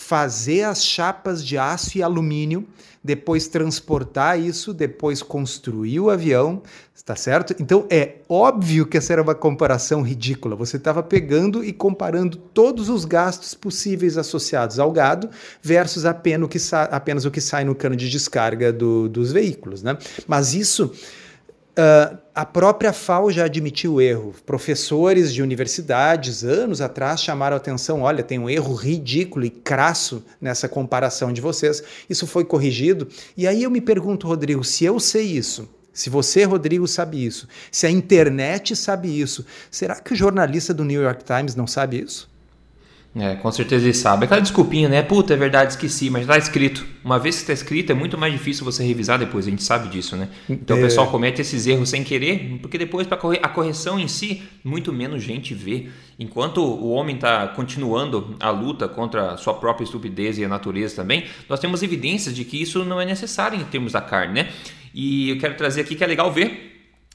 fazer 0.00 0.62
as 0.62 0.82
chapas 0.82 1.44
de 1.44 1.58
aço 1.58 1.98
e 1.98 2.02
alumínio, 2.02 2.66
depois 3.04 3.48
transportar 3.48 4.40
isso, 4.40 4.72
depois 4.72 5.22
construir 5.22 6.00
o 6.00 6.08
avião, 6.08 6.62
está 6.94 7.14
certo? 7.14 7.54
Então 7.60 7.86
é 7.90 8.16
óbvio 8.26 8.86
que 8.86 8.96
essa 8.96 9.12
era 9.12 9.22
uma 9.22 9.34
comparação 9.34 10.00
ridícula. 10.00 10.56
Você 10.56 10.78
estava 10.78 11.02
pegando 11.02 11.62
e 11.62 11.70
comparando 11.70 12.38
todos 12.38 12.88
os 12.88 13.04
gastos 13.04 13.52
possíveis 13.54 14.16
associados 14.16 14.78
ao 14.78 14.90
gado 14.90 15.28
versus 15.62 16.06
apenas 16.06 16.46
o 16.46 16.48
que, 16.48 16.58
apenas 16.90 17.24
o 17.26 17.30
que 17.30 17.40
sai 17.40 17.64
no 17.64 17.74
cano 17.74 17.94
de 17.94 18.08
descarga 18.08 18.72
do, 18.72 19.06
dos 19.06 19.30
veículos, 19.32 19.82
né? 19.82 19.98
Mas 20.26 20.54
isso 20.54 20.92
Uh, 21.70 22.18
a 22.40 22.44
própria 22.46 22.90
FAO 22.90 23.30
já 23.30 23.44
admitiu 23.44 23.94
o 23.94 24.00
erro. 24.00 24.34
Professores 24.46 25.30
de 25.34 25.42
universidades, 25.42 26.42
anos 26.42 26.80
atrás, 26.80 27.22
chamaram 27.22 27.54
a 27.54 27.58
atenção: 27.58 28.00
olha, 28.00 28.22
tem 28.22 28.38
um 28.38 28.48
erro 28.48 28.74
ridículo 28.74 29.44
e 29.44 29.50
crasso 29.50 30.24
nessa 30.40 30.66
comparação 30.66 31.34
de 31.34 31.40
vocês. 31.42 31.82
Isso 32.08 32.26
foi 32.26 32.46
corrigido. 32.46 33.06
E 33.36 33.46
aí 33.46 33.62
eu 33.62 33.70
me 33.70 33.78
pergunto, 33.78 34.26
Rodrigo, 34.26 34.64
se 34.64 34.86
eu 34.86 34.98
sei 34.98 35.26
isso, 35.26 35.68
se 35.92 36.08
você, 36.08 36.44
Rodrigo, 36.44 36.88
sabe 36.88 37.22
isso, 37.22 37.46
se 37.70 37.86
a 37.86 37.90
internet 37.90 38.74
sabe 38.74 39.20
isso, 39.20 39.44
será 39.70 39.96
que 39.96 40.14
o 40.14 40.16
jornalista 40.16 40.72
do 40.72 40.82
New 40.82 41.02
York 41.02 41.22
Times 41.22 41.54
não 41.54 41.66
sabe 41.66 42.00
isso? 42.00 42.30
É, 43.14 43.34
com 43.34 43.50
certeza 43.50 43.84
ele 43.84 43.94
sabe. 43.94 44.24
Aquela 44.24 44.40
desculpinha, 44.40 44.88
né? 44.88 45.02
Puta, 45.02 45.34
é 45.34 45.36
verdade, 45.36 45.72
esqueci, 45.72 46.08
mas 46.08 46.26
tá 46.26 46.38
escrito. 46.38 46.86
Uma 47.04 47.18
vez 47.18 47.36
que 47.36 47.40
está 47.42 47.52
escrito, 47.52 47.90
é 47.90 47.94
muito 47.94 48.16
mais 48.16 48.32
difícil 48.32 48.64
você 48.64 48.84
revisar 48.84 49.18
depois, 49.18 49.48
a 49.48 49.50
gente 49.50 49.64
sabe 49.64 49.88
disso, 49.88 50.16
né? 50.16 50.28
Então 50.48 50.76
é... 50.76 50.80
o 50.80 50.82
pessoal 50.84 51.08
comete 51.10 51.40
esses 51.40 51.66
erros 51.66 51.88
sem 51.88 52.04
querer, 52.04 52.58
porque 52.62 52.78
depois, 52.78 53.08
para 53.08 53.18
a 53.42 53.48
correção 53.48 53.98
em 53.98 54.06
si, 54.06 54.42
muito 54.62 54.92
menos 54.92 55.24
gente 55.24 55.54
vê. 55.54 55.88
Enquanto 56.20 56.58
o 56.58 56.90
homem 56.90 57.16
está 57.16 57.48
continuando 57.48 58.36
a 58.38 58.50
luta 58.50 58.86
contra 58.86 59.32
a 59.32 59.36
sua 59.36 59.54
própria 59.54 59.84
estupidez 59.84 60.38
e 60.38 60.44
a 60.44 60.48
natureza 60.48 60.96
também, 60.96 61.24
nós 61.48 61.58
temos 61.58 61.82
evidências 61.82 62.34
de 62.34 62.44
que 62.44 62.62
isso 62.62 62.84
não 62.84 63.00
é 63.00 63.04
necessário 63.04 63.60
em 63.60 63.64
termos 63.64 63.92
da 63.92 64.00
carne, 64.00 64.34
né? 64.34 64.50
E 64.94 65.30
eu 65.30 65.38
quero 65.38 65.56
trazer 65.56 65.80
aqui 65.80 65.96
que 65.96 66.04
é 66.04 66.06
legal 66.06 66.30
ver 66.30 66.69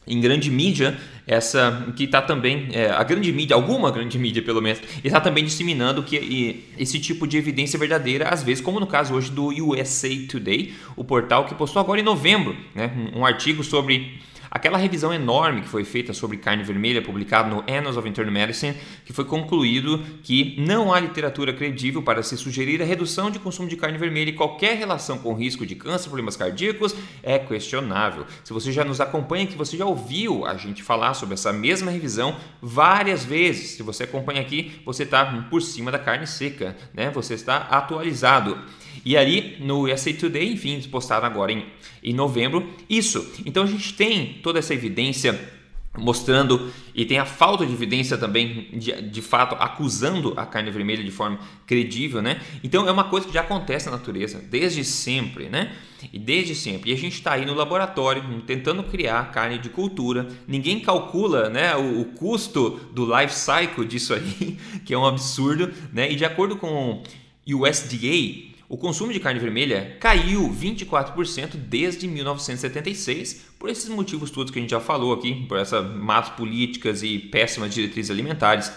em 0.08 0.20
grande 0.22 0.52
mídia, 0.52 0.98
essa 1.28 1.92
que 1.96 2.04
está 2.04 2.22
também, 2.22 2.70
é, 2.72 2.90
a 2.92 3.04
grande 3.04 3.32
mídia, 3.32 3.56
alguma 3.56 3.92
grande 3.92 4.18
mídia 4.20 4.42
pelo 4.42 4.62
menos, 4.62 4.80
está 5.04 5.20
também 5.20 5.44
disseminando 5.44 6.04
que 6.04 6.16
e, 6.16 6.66
esse 6.78 7.00
tipo 7.00 7.28
de 7.28 7.38
evidência 7.38 7.80
verdadeira, 7.80 8.30
às 8.30 8.44
vezes, 8.44 8.64
como 8.64 8.80
no 8.80 8.88
caso 8.88 9.14
hoje 9.14 9.32
do 9.32 9.48
USA 9.48 10.10
Today, 10.30 10.74
o 10.96 11.04
portal 11.04 11.46
que 11.46 11.56
postou 11.56 11.80
agora 11.80 12.00
em 12.00 12.04
novembro 12.04 12.56
né, 12.74 12.92
um, 13.14 13.20
um 13.20 13.26
artigo 13.26 13.64
sobre 13.64 14.20
Aquela 14.56 14.78
revisão 14.78 15.14
enorme 15.14 15.64
que 15.64 15.68
foi 15.68 15.84
feita 15.84 16.14
sobre 16.14 16.38
carne 16.38 16.64
vermelha, 16.64 17.02
publicada 17.02 17.50
no 17.50 17.62
Annals 17.70 17.98
of 17.98 18.08
Internal 18.08 18.32
Medicine, 18.32 18.74
que 19.04 19.12
foi 19.12 19.26
concluído 19.26 20.02
que 20.24 20.56
não 20.58 20.94
há 20.94 21.00
literatura 21.02 21.52
credível 21.52 22.02
para 22.02 22.24
se 22.24 22.38
sugerir 22.38 22.82
a 22.82 22.86
redução 22.86 23.30
de 23.30 23.38
consumo 23.38 23.68
de 23.68 23.76
carne 23.76 23.98
vermelha 23.98 24.30
e 24.30 24.34
qualquer 24.34 24.78
relação 24.78 25.18
com 25.18 25.34
risco 25.34 25.66
de 25.66 25.76
câncer, 25.76 26.08
problemas 26.08 26.38
cardíacos 26.38 26.96
é 27.22 27.38
questionável. 27.38 28.26
Se 28.46 28.54
você 28.54 28.72
já 28.72 28.86
nos 28.86 29.02
acompanha, 29.02 29.46
que 29.46 29.58
você 29.58 29.76
já 29.76 29.86
ouviu 29.86 30.46
a 30.46 30.56
gente 30.56 30.82
falar 30.82 31.16
sobre 31.16 31.34
essa 31.34 31.52
mesma 31.52 31.92
revisão 31.92 32.38
várias 32.62 33.26
vezes. 33.26 33.72
Se 33.72 33.84
você 33.84 34.04
acompanha 34.04 34.40
aqui, 34.40 34.80
você 34.86 35.04
está 35.04 35.26
por 35.50 35.62
cima 35.62 35.92
da 35.92 36.00
carne 36.00 36.26
seca, 36.26 36.78
né? 36.94 37.12
Você 37.12 37.34
está 37.34 37.58
atualizado. 37.58 38.58
E 39.04 39.18
ali 39.18 39.58
no 39.60 39.84
USA 39.84 40.14
Today, 40.14 40.54
enfim, 40.54 40.82
postaram 40.90 41.26
agora 41.26 41.52
em, 41.52 41.66
em 42.04 42.14
novembro 42.14 42.70
isso. 42.90 43.34
Então 43.46 43.64
a 43.64 43.68
gente 43.68 43.94
tem 43.94 44.40
toda 44.46 44.60
essa 44.60 44.76
evidência 44.76 45.42
mostrando 45.98 46.72
e 46.94 47.04
tem 47.04 47.18
a 47.18 47.26
falta 47.26 47.66
de 47.66 47.74
evidência 47.74 48.16
também 48.16 48.70
de, 48.74 48.92
de 49.02 49.22
fato 49.24 49.56
acusando 49.56 50.36
a 50.38 50.46
carne 50.46 50.70
vermelha 50.70 51.04
de 51.04 51.10
forma 51.10 51.40
credível, 51.66 52.22
né? 52.22 52.40
Então 52.64 52.88
é 52.88 52.92
uma 52.92 53.06
coisa 53.06 53.26
que 53.26 53.34
já 53.34 53.42
acontece 53.42 53.88
na 53.88 53.94
natureza 53.94 54.40
desde 54.40 54.84
sempre, 54.84 55.50
né? 55.50 55.74
E 56.14 56.20
desde 56.20 56.54
sempre. 56.54 56.92
E 56.92 56.94
a 56.94 56.98
gente 56.98 57.14
está 57.14 57.34
aí 57.34 57.44
no 57.44 57.56
laboratório 57.56 58.22
tentando 58.46 58.84
criar 58.84 59.32
carne 59.32 59.58
de 59.58 59.70
cultura. 59.70 60.28
Ninguém 60.48 60.80
calcula, 60.80 61.50
né, 61.50 61.76
o, 61.76 62.02
o 62.02 62.06
custo 62.06 62.80
do 62.94 63.04
life 63.18 63.34
cycle 63.34 63.84
disso 63.84 64.14
aí, 64.14 64.60
que 64.86 64.94
é 64.94 64.98
um 64.98 65.08
absurdo, 65.08 65.74
né? 65.92 66.12
E 66.12 66.16
de 66.16 66.24
acordo 66.24 66.56
com 66.56 67.02
o 67.48 67.64
USDA, 67.64 68.54
o 68.68 68.78
consumo 68.78 69.14
de 69.14 69.20
carne 69.20 69.40
vermelha 69.40 69.96
caiu 70.00 70.50
24% 70.50 71.56
desde 71.56 72.08
1976, 72.08 73.46
por 73.60 73.70
esses 73.70 73.88
motivos 73.90 74.32
todos 74.32 74.52
que 74.52 74.58
a 74.58 74.62
gente 74.62 74.72
já 74.72 74.80
falou 74.80 75.14
aqui, 75.14 75.46
por 75.48 75.60
essas 75.60 75.86
más 75.96 76.30
políticas 76.30 77.04
e 77.04 77.20
péssimas 77.20 77.74
diretrizes 77.74 78.10
alimentares. 78.10 78.72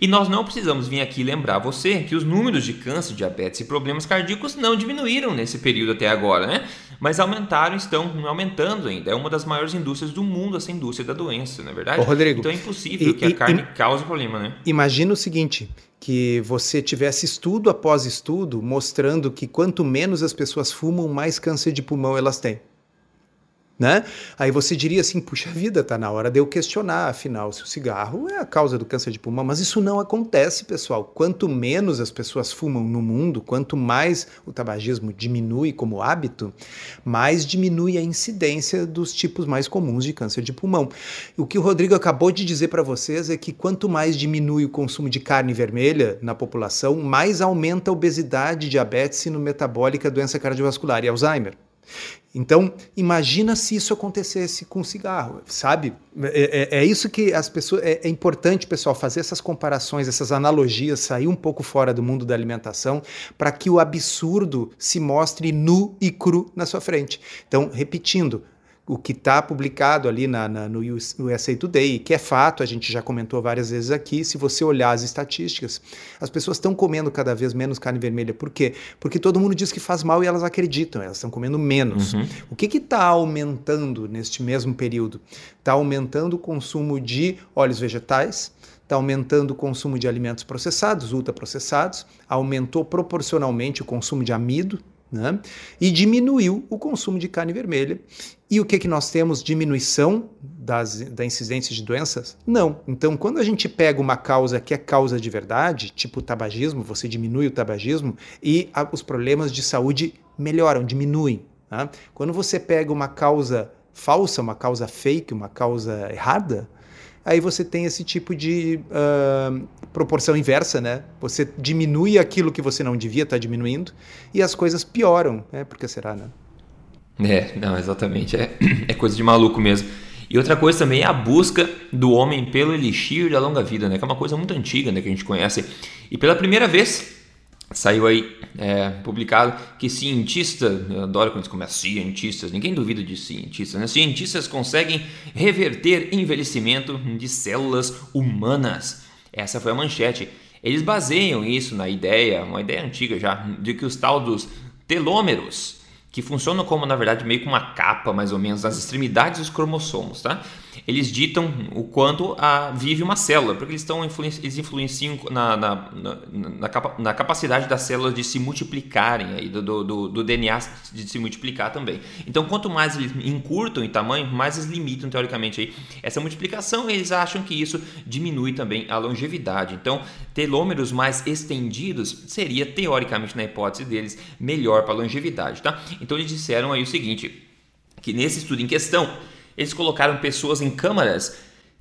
E 0.00 0.06
nós 0.06 0.28
não 0.28 0.42
precisamos 0.42 0.88
vir 0.88 1.00
aqui 1.00 1.22
lembrar 1.22 1.58
você 1.58 2.00
que 2.00 2.14
os 2.14 2.24
números 2.24 2.64
de 2.64 2.72
câncer, 2.72 3.14
diabetes 3.14 3.60
e 3.60 3.64
problemas 3.64 4.06
cardíacos 4.06 4.56
não 4.56 4.74
diminuíram 4.74 5.34
nesse 5.34 5.58
período 5.58 5.92
até 5.92 6.08
agora, 6.08 6.46
né? 6.46 6.66
Mas 6.98 7.20
aumentaram, 7.20 7.76
estão 7.76 8.10
aumentando 8.26 8.88
ainda. 8.88 9.10
É 9.10 9.14
uma 9.14 9.28
das 9.28 9.44
maiores 9.44 9.74
indústrias 9.74 10.12
do 10.12 10.22
mundo, 10.22 10.56
essa 10.56 10.72
indústria 10.72 11.06
da 11.06 11.12
doença, 11.12 11.62
não 11.62 11.72
é 11.72 11.74
verdade? 11.74 12.00
Ô, 12.00 12.04
Rodrigo, 12.04 12.40
então 12.40 12.50
é 12.50 12.54
impossível 12.54 13.10
e, 13.10 13.14
que 13.14 13.24
a 13.24 13.34
carne 13.34 13.62
e, 13.62 13.76
cause 13.76 14.04
problema, 14.04 14.38
né? 14.38 14.54
Imagina 14.64 15.12
o 15.12 15.16
seguinte, 15.16 15.68
que 16.02 16.40
você 16.40 16.82
tivesse 16.82 17.24
estudo 17.24 17.70
após 17.70 18.04
estudo 18.04 18.60
mostrando 18.60 19.30
que 19.30 19.46
quanto 19.46 19.84
menos 19.84 20.20
as 20.20 20.32
pessoas 20.32 20.72
fumam, 20.72 21.06
mais 21.06 21.38
câncer 21.38 21.70
de 21.70 21.80
pulmão 21.80 22.18
elas 22.18 22.40
têm 22.40 22.60
né? 23.82 24.04
Aí 24.38 24.52
você 24.52 24.76
diria 24.76 25.00
assim, 25.00 25.20
puxa 25.20 25.50
vida, 25.50 25.82
tá 25.82 25.98
na 25.98 26.08
hora 26.08 26.30
de 26.30 26.38
eu 26.38 26.46
questionar, 26.46 27.08
afinal, 27.08 27.52
se 27.52 27.64
o 27.64 27.66
cigarro 27.66 28.28
é 28.30 28.38
a 28.38 28.46
causa 28.46 28.78
do 28.78 28.84
câncer 28.84 29.10
de 29.10 29.18
pulmão, 29.18 29.44
mas 29.44 29.58
isso 29.58 29.80
não 29.80 29.98
acontece, 29.98 30.64
pessoal. 30.64 31.02
Quanto 31.02 31.48
menos 31.48 31.98
as 31.98 32.08
pessoas 32.08 32.52
fumam 32.52 32.84
no 32.84 33.02
mundo, 33.02 33.40
quanto 33.40 33.76
mais 33.76 34.28
o 34.46 34.52
tabagismo 34.52 35.12
diminui 35.12 35.72
como 35.72 36.00
hábito, 36.00 36.52
mais 37.04 37.44
diminui 37.44 37.98
a 37.98 38.00
incidência 38.00 38.86
dos 38.86 39.12
tipos 39.12 39.46
mais 39.46 39.66
comuns 39.66 40.04
de 40.04 40.12
câncer 40.12 40.42
de 40.42 40.52
pulmão. 40.52 40.88
O 41.36 41.44
que 41.44 41.58
o 41.58 41.62
Rodrigo 41.62 41.96
acabou 41.96 42.30
de 42.30 42.44
dizer 42.44 42.68
para 42.68 42.84
vocês 42.84 43.30
é 43.30 43.36
que 43.36 43.52
quanto 43.52 43.88
mais 43.88 44.16
diminui 44.16 44.64
o 44.64 44.68
consumo 44.68 45.10
de 45.10 45.18
carne 45.18 45.52
vermelha 45.52 46.18
na 46.22 46.36
população, 46.36 47.00
mais 47.00 47.40
aumenta 47.40 47.90
a 47.90 47.92
obesidade, 47.92 48.68
diabetes, 48.68 49.18
sino 49.18 49.40
metabólica, 49.40 50.08
doença 50.08 50.38
cardiovascular 50.38 51.04
e 51.04 51.08
Alzheimer. 51.08 51.54
Então, 52.34 52.72
imagina 52.96 53.54
se 53.54 53.76
isso 53.76 53.92
acontecesse 53.92 54.64
com 54.64 54.82
cigarro, 54.82 55.42
sabe? 55.46 55.92
É, 56.22 56.68
é, 56.72 56.78
é 56.78 56.84
isso 56.84 57.10
que 57.10 57.32
as 57.34 57.48
pessoas. 57.48 57.82
É, 57.82 58.00
é, 58.04 58.08
importante, 58.08 58.66
pessoal, 58.66 58.94
fazer 58.94 59.20
essas 59.20 59.40
comparações, 59.40 60.08
essas 60.08 60.32
analogias, 60.32 61.00
sair 61.00 61.28
um 61.28 61.34
pouco 61.34 61.62
fora 61.62 61.92
do 61.92 62.02
mundo 62.02 62.24
da 62.24 62.34
alimentação, 62.34 63.02
para 63.36 63.52
que 63.52 63.68
o 63.68 63.78
absurdo 63.78 64.70
se 64.78 64.98
mostre 64.98 65.52
nu 65.52 65.94
e 66.00 66.10
cru 66.10 66.50
na 66.56 66.64
sua 66.64 66.80
frente. 66.80 67.20
Então, 67.46 67.70
repetindo, 67.72 68.42
o 68.84 68.98
que 68.98 69.12
está 69.12 69.40
publicado 69.40 70.08
ali 70.08 70.26
na, 70.26 70.48
na, 70.48 70.68
no 70.68 70.80
USA 70.80 71.54
Today, 71.54 72.00
que 72.00 72.12
é 72.12 72.18
fato, 72.18 72.64
a 72.64 72.66
gente 72.66 72.92
já 72.92 73.00
comentou 73.00 73.40
várias 73.40 73.70
vezes 73.70 73.92
aqui, 73.92 74.24
se 74.24 74.36
você 74.36 74.64
olhar 74.64 74.90
as 74.90 75.02
estatísticas, 75.02 75.80
as 76.20 76.28
pessoas 76.28 76.56
estão 76.56 76.74
comendo 76.74 77.10
cada 77.10 77.32
vez 77.32 77.54
menos 77.54 77.78
carne 77.78 78.00
vermelha. 78.00 78.34
Por 78.34 78.50
quê? 78.50 78.74
Porque 78.98 79.20
todo 79.20 79.38
mundo 79.38 79.54
diz 79.54 79.70
que 79.70 79.78
faz 79.78 80.02
mal 80.02 80.22
e 80.24 80.26
elas 80.26 80.42
acreditam, 80.42 81.00
elas 81.00 81.16
estão 81.16 81.30
comendo 81.30 81.58
menos. 81.58 82.12
Uhum. 82.12 82.26
O 82.50 82.56
que 82.56 82.76
está 82.76 83.04
aumentando 83.04 84.08
neste 84.08 84.42
mesmo 84.42 84.74
período? 84.74 85.20
Está 85.58 85.72
aumentando 85.72 86.34
o 86.34 86.38
consumo 86.38 86.98
de 86.98 87.38
óleos 87.54 87.78
vegetais, 87.78 88.52
está 88.82 88.96
aumentando 88.96 89.52
o 89.52 89.54
consumo 89.54 89.96
de 89.96 90.08
alimentos 90.08 90.42
processados, 90.42 91.12
ultraprocessados, 91.12 92.04
aumentou 92.28 92.84
proporcionalmente 92.84 93.80
o 93.80 93.84
consumo 93.84 94.24
de 94.24 94.32
amido, 94.32 94.80
né? 95.12 95.38
e 95.78 95.90
diminuiu 95.90 96.64
o 96.70 96.78
consumo 96.78 97.18
de 97.18 97.28
carne 97.28 97.52
vermelha. 97.52 98.00
E 98.50 98.60
o 98.60 98.64
que, 98.64 98.78
que 98.78 98.88
nós 98.88 99.10
temos? 99.10 99.42
Diminuição 99.42 100.30
das, 100.42 101.00
da 101.00 101.24
incidência 101.24 101.74
de 101.74 101.82
doenças? 101.82 102.36
Não. 102.46 102.80
Então, 102.88 103.16
quando 103.16 103.38
a 103.38 103.44
gente 103.44 103.68
pega 103.68 104.00
uma 104.00 104.16
causa 104.16 104.60
que 104.60 104.74
é 104.74 104.78
causa 104.78 105.20
de 105.20 105.30
verdade, 105.30 105.90
tipo 105.90 106.20
o 106.20 106.22
tabagismo, 106.22 106.82
você 106.82 107.06
diminui 107.06 107.46
o 107.46 107.50
tabagismo 107.50 108.16
e 108.42 108.68
a, 108.74 108.88
os 108.90 109.02
problemas 109.02 109.52
de 109.52 109.62
saúde 109.62 110.14
melhoram, 110.38 110.84
diminuem. 110.84 111.44
Tá? 111.68 111.90
Quando 112.14 112.32
você 112.32 112.58
pega 112.58 112.92
uma 112.92 113.08
causa 113.08 113.70
falsa, 113.92 114.40
uma 114.40 114.54
causa 114.54 114.88
fake, 114.88 115.32
uma 115.32 115.48
causa 115.48 116.08
errada, 116.10 116.68
aí 117.24 117.40
você 117.40 117.64
tem 117.64 117.84
esse 117.84 118.04
tipo 118.04 118.34
de 118.34 118.80
uh, 118.90 119.66
proporção 119.92 120.36
inversa, 120.36 120.80
né? 120.80 121.02
Você 121.20 121.48
diminui 121.58 122.18
aquilo 122.18 122.50
que 122.50 122.62
você 122.62 122.82
não 122.82 122.96
devia 122.96 123.22
estar 123.22 123.36
tá 123.36 123.38
diminuindo 123.38 123.92
e 124.32 124.42
as 124.42 124.54
coisas 124.54 124.84
pioram, 124.84 125.44
né? 125.52 125.64
Por 125.64 125.78
que 125.78 125.86
será, 125.86 126.14
né? 126.14 126.26
É, 127.20 127.56
não, 127.58 127.78
exatamente. 127.78 128.36
É, 128.36 128.56
é 128.88 128.94
coisa 128.94 129.14
de 129.14 129.22
maluco 129.22 129.60
mesmo. 129.60 129.88
E 130.28 130.38
outra 130.38 130.56
coisa 130.56 130.78
também 130.78 131.02
é 131.02 131.06
a 131.06 131.12
busca 131.12 131.68
do 131.92 132.10
homem 132.12 132.50
pelo 132.50 132.72
elixir 132.72 133.30
da 133.30 133.38
longa 133.38 133.62
vida, 133.62 133.88
né? 133.88 133.98
Que 133.98 134.04
é 134.04 134.06
uma 134.06 134.16
coisa 134.16 134.36
muito 134.36 134.54
antiga, 134.54 134.90
né? 134.90 135.02
Que 135.02 135.08
a 135.08 135.10
gente 135.10 135.24
conhece. 135.24 135.64
E 136.10 136.16
pela 136.16 136.34
primeira 136.34 136.66
vez 136.66 137.21
saiu 137.72 138.06
aí 138.06 138.36
é, 138.58 138.90
publicado 139.02 139.58
que 139.78 139.88
cientista, 139.88 140.66
eu 140.90 141.02
adoro 141.02 141.30
quando 141.30 141.38
eles 141.38 141.48
começam 141.48 141.76
cientistas, 141.76 142.52
ninguém 142.52 142.74
duvida 142.74 143.02
de 143.02 143.16
cientistas, 143.16 143.80
né? 143.80 143.86
Cientistas 143.86 144.46
conseguem 144.46 145.02
reverter 145.34 146.08
envelhecimento 146.12 146.98
de 146.98 147.28
células 147.28 147.94
humanas. 148.12 149.04
Essa 149.32 149.60
foi 149.60 149.72
a 149.72 149.74
manchete. 149.74 150.28
Eles 150.62 150.82
baseiam 150.82 151.44
isso 151.44 151.74
na 151.74 151.88
ideia, 151.88 152.44
uma 152.44 152.60
ideia 152.60 152.84
antiga 152.84 153.18
já, 153.18 153.34
de 153.34 153.74
que 153.74 153.84
os 153.84 153.96
tal 153.96 154.20
dos 154.20 154.48
telômeros 154.86 155.82
que 156.12 156.20
funcionam 156.20 156.64
como, 156.64 156.84
na 156.84 156.94
verdade, 156.94 157.24
meio 157.24 157.40
que 157.40 157.46
uma 157.46 157.72
capa, 157.72 158.12
mais 158.12 158.32
ou 158.32 158.38
menos, 158.38 158.62
nas 158.62 158.76
extremidades 158.76 159.40
dos 159.40 159.50
cromossomos, 159.50 160.20
tá? 160.20 160.42
Eles 160.86 161.10
ditam 161.10 161.52
o 161.74 161.84
quanto 161.84 162.34
a, 162.38 162.70
vive 162.70 163.02
uma 163.02 163.16
célula, 163.16 163.54
porque 163.54 163.72
eles, 163.72 163.82
estão 163.82 164.04
eles 164.04 164.58
influenciam 164.58 165.18
na, 165.30 165.56
na, 165.56 165.90
na, 165.92 166.18
na, 166.32 166.68
capa, 166.68 166.94
na 166.98 167.14
capacidade 167.14 167.68
das 167.68 167.82
células 167.82 168.14
de 168.14 168.24
se 168.24 168.38
multiplicarem, 168.38 169.34
aí, 169.34 169.48
do, 169.48 169.62
do, 169.62 170.08
do, 170.08 170.24
DNA 170.24 170.58
de 170.92 171.08
se 171.08 171.18
multiplicar 171.18 171.72
também. 171.72 172.00
Então, 172.26 172.44
quanto 172.44 172.70
mais 172.70 172.96
eles 172.96 173.12
encurtam 173.24 173.84
em 173.84 173.88
tamanho, 173.88 174.26
mais 174.26 174.56
eles 174.56 174.70
limitam, 174.70 175.10
teoricamente, 175.10 175.60
aí, 175.60 175.74
essa 176.02 176.20
multiplicação, 176.20 176.88
eles 176.88 177.12
acham 177.12 177.42
que 177.42 177.60
isso 177.60 177.80
diminui 178.06 178.52
também 178.52 178.86
a 178.88 178.98
longevidade. 178.98 179.74
Então, 179.74 180.02
telômeros 180.34 180.90
mais 180.90 181.26
estendidos 181.26 182.24
seria, 182.28 182.64
teoricamente, 182.64 183.36
na 183.36 183.44
hipótese 183.44 183.84
deles, 183.84 184.18
melhor 184.38 184.82
para 184.82 184.94
a 184.94 184.96
longevidade, 184.96 185.62
tá? 185.62 185.82
Então 186.00 186.16
eles 186.16 186.30
disseram 186.30 186.72
aí 186.72 186.82
o 186.82 186.86
seguinte, 186.86 187.42
que 188.00 188.12
nesse 188.12 188.38
estudo 188.38 188.60
em 188.60 188.66
questão, 188.66 189.16
eles 189.62 189.74
colocaram 189.74 190.18
pessoas 190.18 190.60
em 190.60 190.70
câmaras 190.70 191.36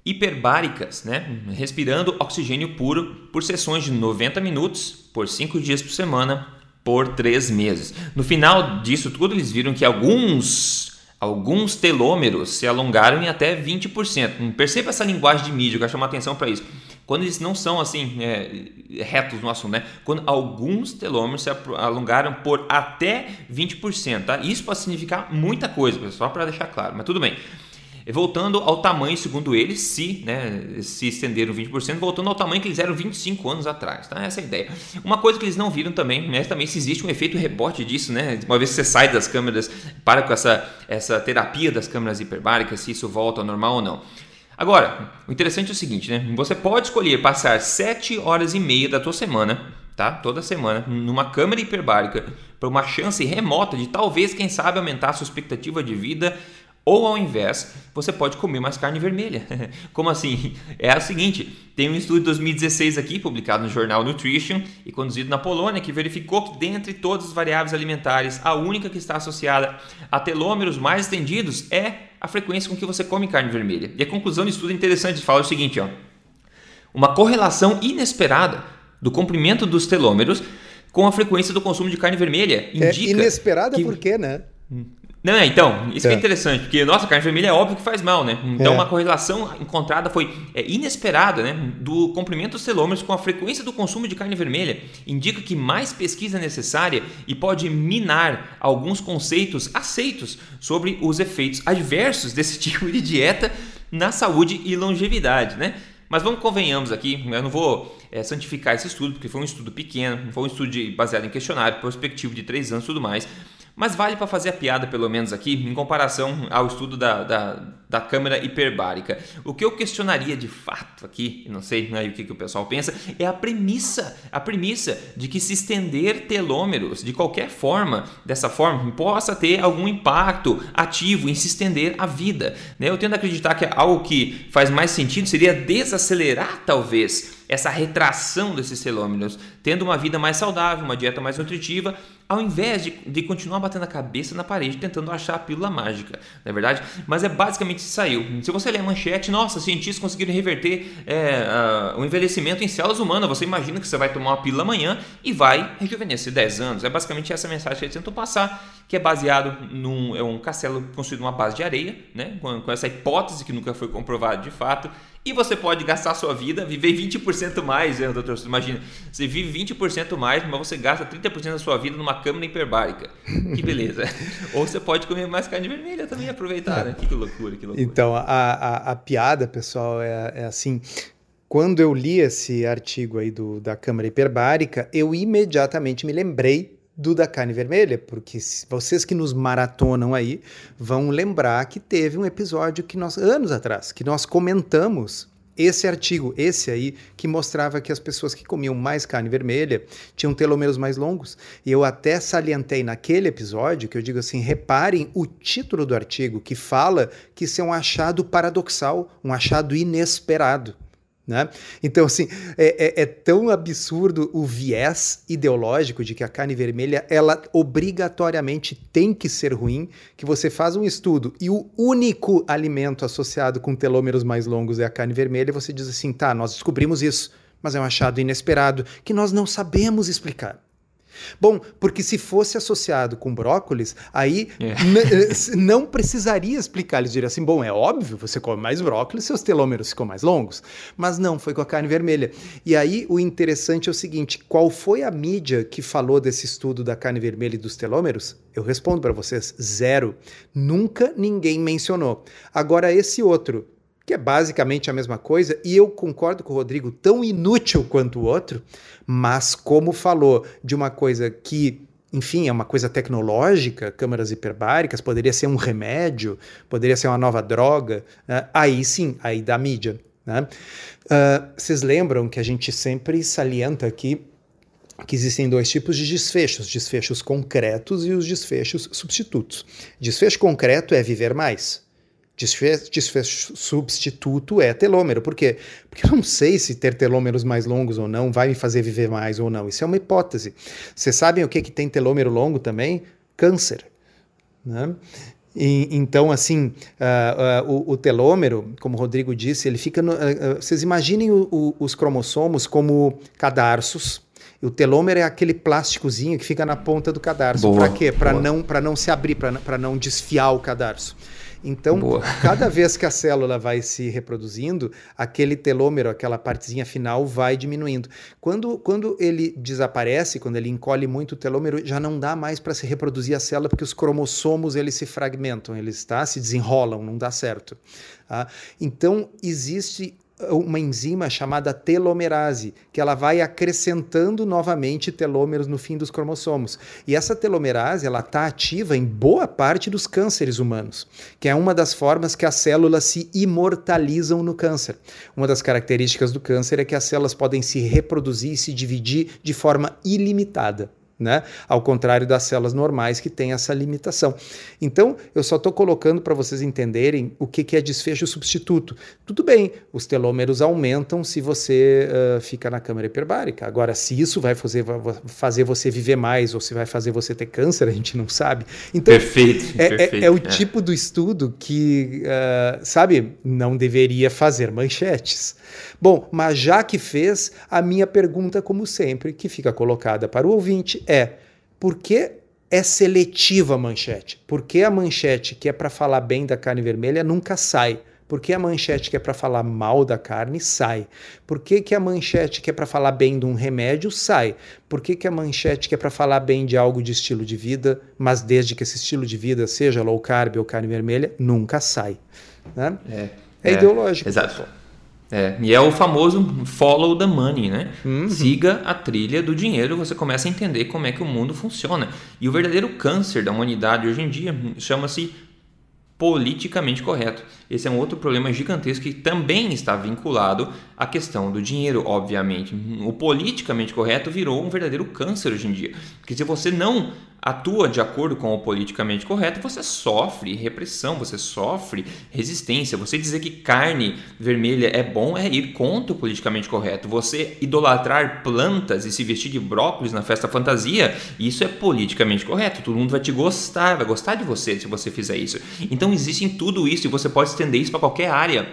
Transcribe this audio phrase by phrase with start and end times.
[0.05, 6.47] hiperbáricas, né, respirando oxigênio puro por sessões de 90 minutos, por 5 dias por semana,
[6.83, 7.93] por 3 meses.
[8.15, 14.55] No final disso tudo, eles viram que alguns alguns telômeros se alongaram em até 20%.
[14.55, 16.63] Perceba essa linguagem de mídia, eu quero chamar atenção para isso.
[17.05, 19.83] Quando eles não são assim é, retos no assunto, né?
[20.03, 24.37] Quando alguns telômeros se alongaram por até 20%, tá?
[24.37, 27.37] Isso pode significar muita coisa, só para deixar claro, mas tudo bem.
[28.11, 32.79] Voltando ao tamanho, segundo eles, se, né, se estenderam 20%, voltando ao tamanho que eles
[32.79, 34.07] eram 25 anos atrás.
[34.07, 34.23] Tá?
[34.23, 34.71] Essa é a ideia.
[35.03, 38.11] Uma coisa que eles não viram também, né, também se existe um efeito rebote disso,
[38.11, 38.39] né?
[38.45, 39.69] Uma vez que você sai das câmeras,
[40.03, 44.01] para com essa, essa terapia das câmeras hiperbáricas, se isso volta ao normal ou não.
[44.57, 46.23] Agora, o interessante é o seguinte, né?
[46.35, 50.11] Você pode escolher passar 7 horas e meia da tua semana, tá?
[50.11, 52.25] Toda semana, numa câmera hiperbárica,
[52.59, 56.37] para uma chance remota de talvez, quem sabe, aumentar a sua expectativa de vida
[56.83, 59.43] ou ao invés, você pode comer mais carne vermelha.
[59.93, 60.55] Como assim?
[60.79, 61.45] É o seguinte:
[61.75, 65.91] tem um estudo de 2016 aqui, publicado no jornal Nutrition e conduzido na Polônia, que
[65.91, 69.77] verificou que dentre todas as variáveis alimentares, a única que está associada
[70.11, 73.91] a telômeros mais estendidos é a frequência com que você come carne vermelha.
[73.95, 75.87] E a conclusão do estudo é interessante, fala o seguinte: ó,
[76.93, 78.63] uma correlação inesperada
[78.99, 80.41] do comprimento dos telômeros
[80.91, 83.11] com a frequência do consumo de carne vermelha é indica.
[83.11, 83.83] É inesperada que...
[83.83, 84.41] por quê, né?
[84.71, 84.85] Hum.
[85.23, 86.13] Não, é, então, isso é.
[86.13, 88.39] é interessante, porque, nossa, carne vermelha é óbvio que faz mal, né?
[88.43, 88.75] Então, é.
[88.75, 91.53] uma correlação encontrada foi é, inesperada, né?
[91.79, 94.81] Do comprimento dos telômeros com a frequência do consumo de carne vermelha.
[95.05, 101.61] Indica que mais pesquisa é necessária e pode minar alguns conceitos aceitos sobre os efeitos
[101.67, 103.51] adversos desse tipo de dieta
[103.91, 105.75] na saúde e longevidade, né?
[106.09, 109.71] Mas vamos convenhamos aqui, eu não vou é, santificar esse estudo, porque foi um estudo
[109.71, 113.25] pequeno, foi um estudo de, baseado em questionário, prospectivo de três anos e tudo mais.
[113.81, 117.63] Mas vale para fazer a piada, pelo menos aqui, em comparação ao estudo da, da,
[117.89, 119.17] da câmera hiperbárica.
[119.43, 122.67] O que eu questionaria de fato aqui, não sei né, o que, que o pessoal
[122.67, 128.49] pensa, é a premissa, a premissa de que se estender telômeros de qualquer forma, dessa
[128.49, 132.55] forma, possa ter algum impacto ativo em se estender a vida.
[132.77, 132.87] Né?
[132.87, 138.55] Eu tendo a acreditar que algo que faz mais sentido seria desacelerar, talvez, essa retração
[138.55, 141.93] desses telômeros, tendo uma vida mais saudável, uma dieta mais nutritiva,
[142.29, 146.17] ao invés de, de continuar batendo a cabeça na parede tentando achar a pílula mágica,
[146.45, 146.81] não é verdade?
[147.05, 148.25] Mas é basicamente isso saiu.
[148.41, 153.27] Se você ler a manchete, nossa, cientistas conseguiram reverter é, o envelhecimento em células humanas,
[153.27, 156.83] você imagina que você vai tomar uma pílula amanhã e vai rejuvenescer 10 anos.
[156.85, 160.87] É basicamente essa mensagem que eles tentam passar, que é baseado num é um castelo
[160.95, 162.37] construído numa base de areia, né?
[162.41, 164.89] com, com essa hipótese que nunca foi comprovada de fato,
[165.23, 168.37] e você pode gastar sua vida, viver 20% mais, né, doutor?
[168.37, 172.43] Você imagina, você vive 20% mais, mas você gasta 30% da sua vida numa câmara
[172.43, 173.09] hiperbárica.
[173.55, 174.03] Que beleza.
[174.55, 176.95] Ou você pode comer mais carne vermelha também aproveitar, né?
[176.97, 177.81] Que loucura, que loucura.
[177.81, 180.81] Então, a, a, a piada, pessoal, é, é assim.
[181.47, 187.15] Quando eu li esse artigo aí do, da câmara hiperbárica, eu imediatamente me lembrei do
[187.15, 188.37] da carne vermelha, porque
[188.69, 190.41] vocês que nos maratonam aí
[190.77, 196.33] vão lembrar que teve um episódio que nós anos atrás que nós comentamos esse artigo,
[196.37, 199.83] esse aí, que mostrava que as pessoas que comiam mais carne vermelha
[200.15, 201.37] tinham telômeros mais longos.
[201.65, 206.39] E eu até salientei naquele episódio que eu digo assim: reparem o título do artigo,
[206.39, 210.75] que fala que isso é um achado paradoxal, um achado inesperado.
[211.31, 211.47] Né?
[211.81, 217.05] Então, assim, é, é, é, tão absurdo o viés ideológico de que a carne vermelha
[217.09, 223.05] ela obrigatoriamente tem que ser ruim, que você faz um estudo e o único alimento
[223.05, 226.51] associado com telômeros mais longos é a carne vermelha, e você diz assim, tá, nós
[226.51, 230.61] descobrimos isso, mas é um achado inesperado que nós não sabemos explicar.
[231.39, 234.71] Bom, porque se fosse associado com brócolis, aí é.
[234.71, 236.99] Eh, não precisaria explicar.
[236.99, 240.61] Eles diriam assim: bom, é óbvio, você come mais brócolis, seus telômeros ficam mais longos.
[240.95, 242.31] Mas não, foi com a carne vermelha.
[242.65, 246.83] E aí o interessante é o seguinte: qual foi a mídia que falou desse estudo
[246.83, 248.35] da carne vermelha e dos telômeros?
[248.53, 250.15] Eu respondo para vocês: zero.
[250.53, 252.23] Nunca ninguém mencionou.
[252.53, 253.67] Agora, esse outro,
[254.05, 258.19] que é basicamente a mesma coisa, e eu concordo com o Rodrigo, tão inútil quanto
[258.19, 258.61] o outro,
[259.05, 265.31] mas como falou de uma coisa que enfim, é uma coisa tecnológica, câmaras hiperbáricas, poderia
[265.31, 266.37] ser um remédio,
[266.67, 268.49] poderia ser uma nova droga, né?
[268.53, 269.97] aí sim, aí da mídia.
[270.25, 270.41] Né?
[271.05, 274.25] Uh, vocês lembram que a gente sempre salienta aqui
[275.07, 279.65] que existem dois tipos de desfechos, desfechos concretos e os desfechos substitutos.
[279.99, 281.81] Desfecho concreto é viver mais.
[282.47, 285.21] Substituto é telômero.
[285.21, 285.57] Por quê?
[285.89, 289.09] Porque eu não sei se ter telômeros mais longos ou não vai me fazer viver
[289.09, 289.67] mais ou não.
[289.67, 290.53] Isso é uma hipótese.
[290.95, 293.03] Vocês sabem o que, que tem telômero longo também?
[293.35, 293.85] Câncer.
[294.65, 294.95] Né?
[295.55, 300.01] E, então, assim, uh, uh, o, o, telômero, como o Rodrigo disse, ele fica.
[300.01, 304.21] No, uh, vocês imaginem o, o, os cromossomos como cadarços.
[304.61, 307.73] O telômero é aquele plásticozinho que fica na ponta do cadarço.
[307.73, 308.11] Para quê?
[308.11, 311.17] Para não, não se abrir, para não desfiar o cadarço.
[311.63, 312.21] Então, Boa.
[312.41, 318.09] cada vez que a célula vai se reproduzindo, aquele telômero, aquela partezinha final, vai diminuindo.
[318.39, 322.73] Quando, quando ele desaparece, quando ele encolhe muito o telômero, já não dá mais para
[322.73, 327.17] se reproduzir a célula, porque os cromossomos eles se fragmentam, eles tá, se desenrolam, não
[327.17, 327.77] dá certo.
[328.27, 328.47] Tá?
[328.79, 330.17] Então, existe
[330.49, 336.79] uma enzima chamada telomerase, que ela vai acrescentando novamente telômeros no fim dos cromossomos.
[337.07, 341.07] E essa telomerase, ela está ativa em boa parte dos cânceres humanos,
[341.39, 344.97] que é uma das formas que as células se imortalizam no câncer.
[345.35, 349.39] Uma das características do câncer é que as células podem se reproduzir e se dividir
[349.43, 350.89] de forma ilimitada
[351.21, 351.43] né?
[351.67, 354.33] Ao contrário das células normais que têm essa limitação.
[354.81, 358.95] Então, eu só estou colocando para vocês entenderem o que, que é desfecho substituto.
[359.25, 363.65] Tudo bem, os telômeros aumentam se você uh, fica na câmara hiperbárica.
[363.65, 364.83] Agora, se isso vai fazer,
[365.25, 368.65] fazer você viver mais ou se vai fazer você ter câncer, a gente não sabe.
[368.93, 370.39] Então, perfeito, é, perfeito, é, é o é.
[370.39, 375.55] tipo do estudo que, uh, sabe, não deveria fazer manchetes.
[376.01, 380.51] Bom, mas já que fez, a minha pergunta, como sempre, que fica colocada para o
[380.51, 381.33] ouvinte é:
[381.79, 382.31] por que
[382.71, 384.41] é seletiva a manchete?
[384.47, 387.99] Por que a manchete que é para falar bem da carne vermelha nunca sai?
[388.27, 391.05] Por que a manchete que é para falar mal da carne sai?
[391.45, 394.55] Por que, que a manchete que é para falar bem de um remédio sai?
[394.87, 397.57] Por que, que a manchete que é para falar bem de algo de estilo de
[397.57, 401.81] vida, mas desde que esse estilo de vida seja low carb ou carne vermelha, nunca
[401.81, 402.17] sai?
[402.73, 402.97] Né?
[403.09, 404.29] É, é, é ideológico.
[404.29, 404.80] Exato.
[405.31, 407.89] É, e é o famoso follow the money, né?
[408.03, 408.29] Uhum.
[408.29, 412.09] Siga a trilha do dinheiro, você começa a entender como é que o mundo funciona.
[412.41, 415.33] E o verdadeiro câncer da humanidade hoje em dia chama-se
[416.21, 417.43] politicamente correto.
[417.67, 422.75] Esse é um outro problema gigantesco que também está vinculado à questão do dinheiro, obviamente.
[423.03, 425.93] O politicamente correto virou um verdadeiro câncer hoje em dia.
[426.19, 431.37] Porque se você não atua de acordo com o politicamente correto, você sofre repressão, você
[431.37, 432.97] sofre resistência.
[432.97, 437.07] Você dizer que carne vermelha é bom é ir contra o politicamente correto.
[437.07, 442.83] Você idolatrar plantas e se vestir de brócolis na festa fantasia, isso é politicamente correto.
[442.83, 445.59] Todo mundo vai te gostar, vai gostar de você se você fizer isso.
[445.89, 448.69] Então existe em tudo isso e você pode estender isso para qualquer área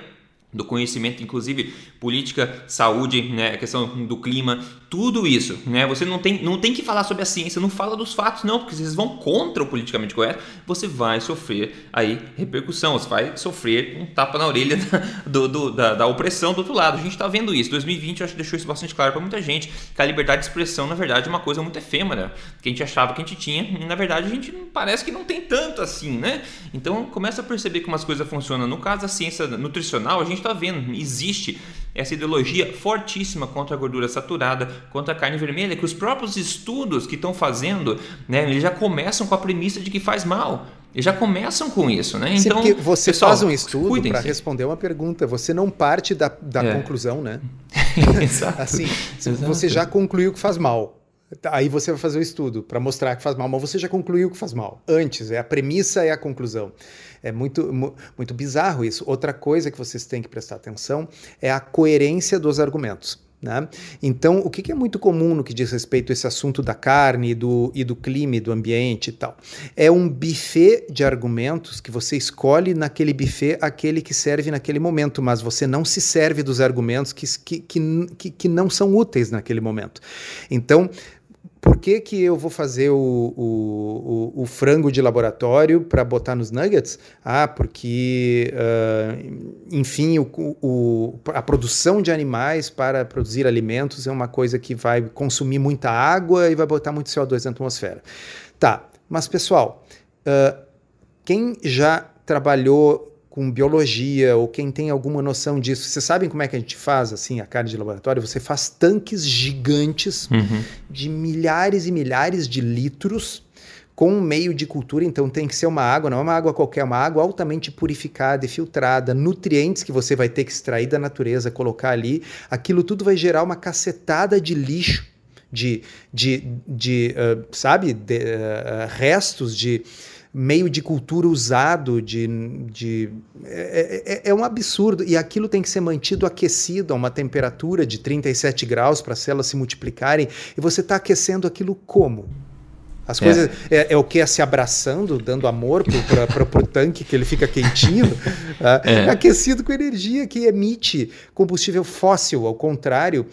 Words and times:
do 0.52 0.64
conhecimento, 0.64 1.22
inclusive 1.22 1.74
política, 2.00 2.64
saúde, 2.66 3.22
né, 3.22 3.54
a 3.54 3.58
questão 3.58 4.06
do 4.06 4.16
clima, 4.16 4.64
tudo 4.88 5.26
isso, 5.26 5.58
né? 5.66 5.86
Você 5.86 6.04
não 6.06 6.18
tem, 6.18 6.42
não 6.42 6.58
tem 6.58 6.72
que 6.72 6.82
falar 6.82 7.04
sobre 7.04 7.22
a 7.22 7.26
ciência, 7.26 7.60
não 7.60 7.68
fala 7.68 7.94
dos 7.94 8.14
fatos, 8.14 8.44
não, 8.44 8.60
porque 8.60 8.74
vocês 8.74 8.94
vão 8.94 9.18
contra 9.18 9.62
o 9.62 9.66
politicamente 9.66 10.14
correto, 10.14 10.42
você 10.66 10.86
vai 10.86 11.20
sofrer 11.20 11.88
aí 11.92 12.18
repercussão, 12.36 12.98
você 12.98 13.08
vai 13.08 13.36
sofrer 13.36 13.98
um 14.00 14.06
tapa 14.06 14.38
na 14.38 14.46
orelha 14.46 14.76
da, 14.80 14.98
do, 15.26 15.48
do, 15.48 15.70
da, 15.72 15.94
da, 15.94 16.06
opressão 16.06 16.54
do 16.54 16.58
outro 16.58 16.72
lado. 16.72 16.98
A 16.98 17.02
gente 17.02 17.12
está 17.12 17.28
vendo 17.28 17.54
isso. 17.54 17.70
2020 17.70 18.20
eu 18.20 18.24
acho 18.24 18.32
que 18.32 18.40
deixou 18.40 18.56
isso 18.56 18.66
bastante 18.66 18.94
claro 18.94 19.12
para 19.12 19.20
muita 19.20 19.42
gente, 19.42 19.70
que 19.94 20.00
a 20.00 20.06
liberdade 20.06 20.40
de 20.40 20.48
expressão, 20.48 20.86
na 20.86 20.94
verdade, 20.94 21.26
é 21.26 21.28
uma 21.28 21.40
coisa 21.40 21.62
muito 21.62 21.78
efêmera, 21.78 22.32
que 22.62 22.70
a 22.70 22.72
gente 22.72 22.82
achava 22.82 23.12
que 23.12 23.20
a 23.20 23.24
gente 23.26 23.38
tinha, 23.38 23.62
e 23.64 23.84
na 23.84 23.94
verdade 23.94 24.26
a 24.26 24.30
gente 24.30 24.50
parece 24.72 25.04
que 25.04 25.10
não 25.10 25.24
tem 25.24 25.42
tanto 25.42 25.82
assim, 25.82 26.16
né? 26.16 26.42
Então 26.72 27.04
começa 27.04 27.42
a 27.42 27.44
perceber 27.44 27.80
como 27.80 27.94
as 27.94 28.04
coisas 28.04 28.26
funcionam. 28.26 28.66
No 28.66 28.78
caso 28.78 29.02
da 29.02 29.08
ciência 29.08 29.46
nutricional, 29.46 30.20
a 30.20 30.24
gente 30.24 30.37
está 30.38 30.52
vendo, 30.52 30.94
existe 30.94 31.60
essa 31.94 32.14
ideologia 32.14 32.72
fortíssima 32.72 33.46
contra 33.46 33.74
a 33.74 33.78
gordura 33.78 34.08
saturada, 34.08 34.68
contra 34.90 35.12
a 35.12 35.16
carne 35.16 35.36
vermelha, 35.36 35.74
que 35.74 35.84
os 35.84 35.92
próprios 35.92 36.36
estudos 36.36 37.06
que 37.06 37.16
estão 37.16 37.34
fazendo, 37.34 37.98
né, 38.28 38.48
eles 38.48 38.62
já 38.62 38.70
começam 38.70 39.26
com 39.26 39.34
a 39.34 39.38
premissa 39.38 39.80
de 39.80 39.90
que 39.90 39.98
faz 39.98 40.24
mal. 40.24 40.66
Eles 40.94 41.04
já 41.04 41.12
começam 41.12 41.68
com 41.70 41.90
isso, 41.90 42.18
né? 42.18 42.36
Sim, 42.38 42.48
então, 42.48 42.62
você 42.80 43.10
pessoal, 43.10 43.30
faz 43.30 43.42
um 43.42 43.50
estudo 43.50 44.00
para 44.08 44.20
responder 44.20 44.64
uma 44.64 44.76
pergunta, 44.76 45.26
você 45.26 45.52
não 45.52 45.70
parte 45.70 46.14
da, 46.14 46.28
da 46.40 46.64
é. 46.64 46.74
conclusão, 46.74 47.20
né? 47.20 47.40
Exato. 48.22 48.62
assim, 48.62 48.88
Exato. 49.18 49.46
você 49.46 49.68
já 49.68 49.84
concluiu 49.84 50.32
que 50.32 50.38
faz 50.38 50.56
mal. 50.56 50.97
Aí 51.50 51.68
você 51.68 51.90
vai 51.90 52.00
fazer 52.00 52.18
o 52.18 52.22
estudo 52.22 52.62
para 52.62 52.80
mostrar 52.80 53.14
que 53.14 53.22
faz 53.22 53.36
mal, 53.36 53.48
mas 53.48 53.60
você 53.60 53.78
já 53.78 53.88
concluiu 53.88 54.30
que 54.30 54.36
faz 54.36 54.54
mal. 54.54 54.82
Antes, 54.88 55.30
é 55.30 55.38
a 55.38 55.44
premissa 55.44 56.04
e 56.04 56.10
a 56.10 56.16
conclusão. 56.16 56.72
É 57.22 57.30
muito, 57.30 57.70
muito 58.16 58.32
bizarro 58.32 58.84
isso. 58.84 59.04
Outra 59.06 59.34
coisa 59.34 59.70
que 59.70 59.76
vocês 59.76 60.06
têm 60.06 60.22
que 60.22 60.28
prestar 60.28 60.56
atenção 60.56 61.06
é 61.40 61.50
a 61.50 61.60
coerência 61.60 62.38
dos 62.38 62.58
argumentos. 62.58 63.28
Né? 63.40 63.68
Então, 64.02 64.40
o 64.40 64.50
que 64.50 64.72
é 64.72 64.74
muito 64.74 64.98
comum 64.98 65.32
no 65.32 65.44
que 65.44 65.54
diz 65.54 65.70
respeito 65.70 66.10
a 66.10 66.12
esse 66.12 66.26
assunto 66.26 66.60
da 66.60 66.74
carne 66.74 67.36
do, 67.36 67.70
e 67.72 67.84
do 67.84 67.94
clima 67.94 68.34
e 68.34 68.40
do 68.40 68.50
ambiente 68.50 69.10
e 69.10 69.12
tal? 69.12 69.36
É 69.76 69.88
um 69.88 70.08
buffet 70.08 70.86
de 70.90 71.04
argumentos 71.04 71.80
que 71.80 71.88
você 71.88 72.16
escolhe 72.16 72.74
naquele 72.74 73.12
buffet 73.12 73.56
aquele 73.60 74.02
que 74.02 74.12
serve 74.12 74.50
naquele 74.50 74.80
momento, 74.80 75.22
mas 75.22 75.40
você 75.40 75.68
não 75.68 75.84
se 75.84 76.00
serve 76.00 76.42
dos 76.42 76.60
argumentos 76.60 77.12
que, 77.12 77.26
que, 77.38 77.60
que, 78.18 78.30
que 78.30 78.48
não 78.48 78.68
são 78.68 78.96
úteis 78.96 79.30
naquele 79.30 79.60
momento. 79.60 80.00
Então, 80.50 80.90
por 81.68 81.76
que, 81.76 82.00
que 82.00 82.22
eu 82.22 82.34
vou 82.34 82.50
fazer 82.50 82.88
o, 82.88 82.96
o, 82.96 84.32
o, 84.36 84.42
o 84.42 84.46
frango 84.46 84.90
de 84.90 85.02
laboratório 85.02 85.82
para 85.82 86.02
botar 86.02 86.34
nos 86.34 86.50
nuggets? 86.50 86.98
Ah, 87.22 87.46
porque, 87.46 88.50
uh, 88.54 89.66
enfim, 89.70 90.18
o, 90.18 91.18
a 91.26 91.42
produção 91.42 92.00
de 92.00 92.10
animais 92.10 92.70
para 92.70 93.04
produzir 93.04 93.46
alimentos 93.46 94.06
é 94.06 94.10
uma 94.10 94.26
coisa 94.26 94.58
que 94.58 94.74
vai 94.74 95.02
consumir 95.02 95.58
muita 95.58 95.90
água 95.90 96.48
e 96.48 96.54
vai 96.54 96.66
botar 96.66 96.90
muito 96.90 97.08
CO2 97.08 97.44
na 97.44 97.50
atmosfera. 97.50 98.02
Tá, 98.58 98.88
mas 99.06 99.28
pessoal, 99.28 99.84
uh, 100.26 100.58
quem 101.22 101.54
já 101.62 102.00
trabalhou 102.24 103.17
com 103.38 103.48
biologia 103.52 104.36
ou 104.36 104.48
quem 104.48 104.68
tem 104.68 104.90
alguma 104.90 105.22
noção 105.22 105.60
disso, 105.60 105.88
vocês 105.88 106.04
sabem 106.04 106.28
como 106.28 106.42
é 106.42 106.48
que 106.48 106.56
a 106.56 106.58
gente 106.58 106.74
faz 106.74 107.12
assim 107.12 107.38
a 107.38 107.46
carne 107.46 107.70
de 107.70 107.76
laboratório? 107.76 108.20
Você 108.20 108.40
faz 108.40 108.68
tanques 108.68 109.24
gigantes 109.24 110.28
uhum. 110.28 110.60
de 110.90 111.08
milhares 111.08 111.86
e 111.86 111.92
milhares 111.92 112.48
de 112.48 112.60
litros 112.60 113.44
com 113.94 114.12
um 114.12 114.20
meio 114.20 114.52
de 114.52 114.66
cultura, 114.66 115.04
então 115.04 115.30
tem 115.30 115.46
que 115.46 115.54
ser 115.54 115.66
uma 115.66 115.82
água, 115.82 116.10
não 116.10 116.18
é 116.18 116.20
uma 116.20 116.32
água 116.32 116.52
qualquer, 116.52 116.80
é 116.80 116.84
uma 116.84 116.96
água 116.96 117.22
altamente 117.22 117.70
purificada 117.70 118.44
e 118.44 118.48
filtrada, 118.48 119.14
nutrientes 119.14 119.84
que 119.84 119.92
você 119.92 120.16
vai 120.16 120.28
ter 120.28 120.42
que 120.42 120.50
extrair 120.50 120.88
da 120.88 120.98
natureza, 120.98 121.48
colocar 121.48 121.90
ali, 121.90 122.24
aquilo 122.50 122.82
tudo 122.82 123.04
vai 123.04 123.16
gerar 123.16 123.44
uma 123.44 123.54
cacetada 123.54 124.40
de 124.40 124.52
lixo, 124.52 125.06
de, 125.52 125.82
de, 126.12 126.42
de 126.66 127.14
uh, 127.16 127.44
sabe, 127.52 127.92
de, 127.92 128.16
uh, 128.16 128.88
restos 128.96 129.56
de 129.56 129.84
meio 130.32 130.68
de 130.68 130.82
cultura 130.82 131.26
usado, 131.26 132.02
de, 132.02 132.26
de 132.70 133.10
é, 133.44 134.02
é, 134.04 134.12
é, 134.12 134.30
é, 134.30 134.34
um 134.34 134.44
absurdo. 134.44 135.02
E 135.04 135.16
aquilo 135.16 135.48
tem 135.48 135.62
que 135.62 135.70
ser 135.70 135.80
mantido 135.80 136.26
aquecido 136.26 136.92
a 136.92 136.96
uma 136.96 137.10
temperatura 137.10 137.86
de 137.86 137.98
37 137.98 138.66
graus 138.66 139.00
para 139.00 139.14
as 139.14 139.18
células 139.18 139.46
se 139.46 139.56
multiplicarem. 139.56 140.28
E 140.56 140.60
você 140.60 140.80
está 140.80 140.96
aquecendo 140.96 141.46
aquilo 141.46 141.74
como? 141.74 142.28
As 143.06 143.18
coisas 143.18 143.48
é, 143.70 143.76
é, 143.76 143.86
é 143.94 143.96
o 143.96 144.04
que 144.04 144.20
é 144.20 144.26
se 144.26 144.42
abraçando, 144.42 145.16
dando 145.18 145.46
amor 145.46 145.82
para 145.82 146.60
o 146.62 146.66
tanque 146.66 147.04
que 147.04 147.16
ele 147.16 147.24
fica 147.24 147.48
quentinho, 147.48 148.04
tá? 148.58 148.82
é. 148.84 149.08
aquecido 149.08 149.64
com 149.64 149.72
energia 149.72 150.26
que 150.26 150.40
emite 150.44 151.10
combustível 151.32 151.82
fóssil, 151.82 152.46
ao 152.46 152.54
contrário 152.54 153.24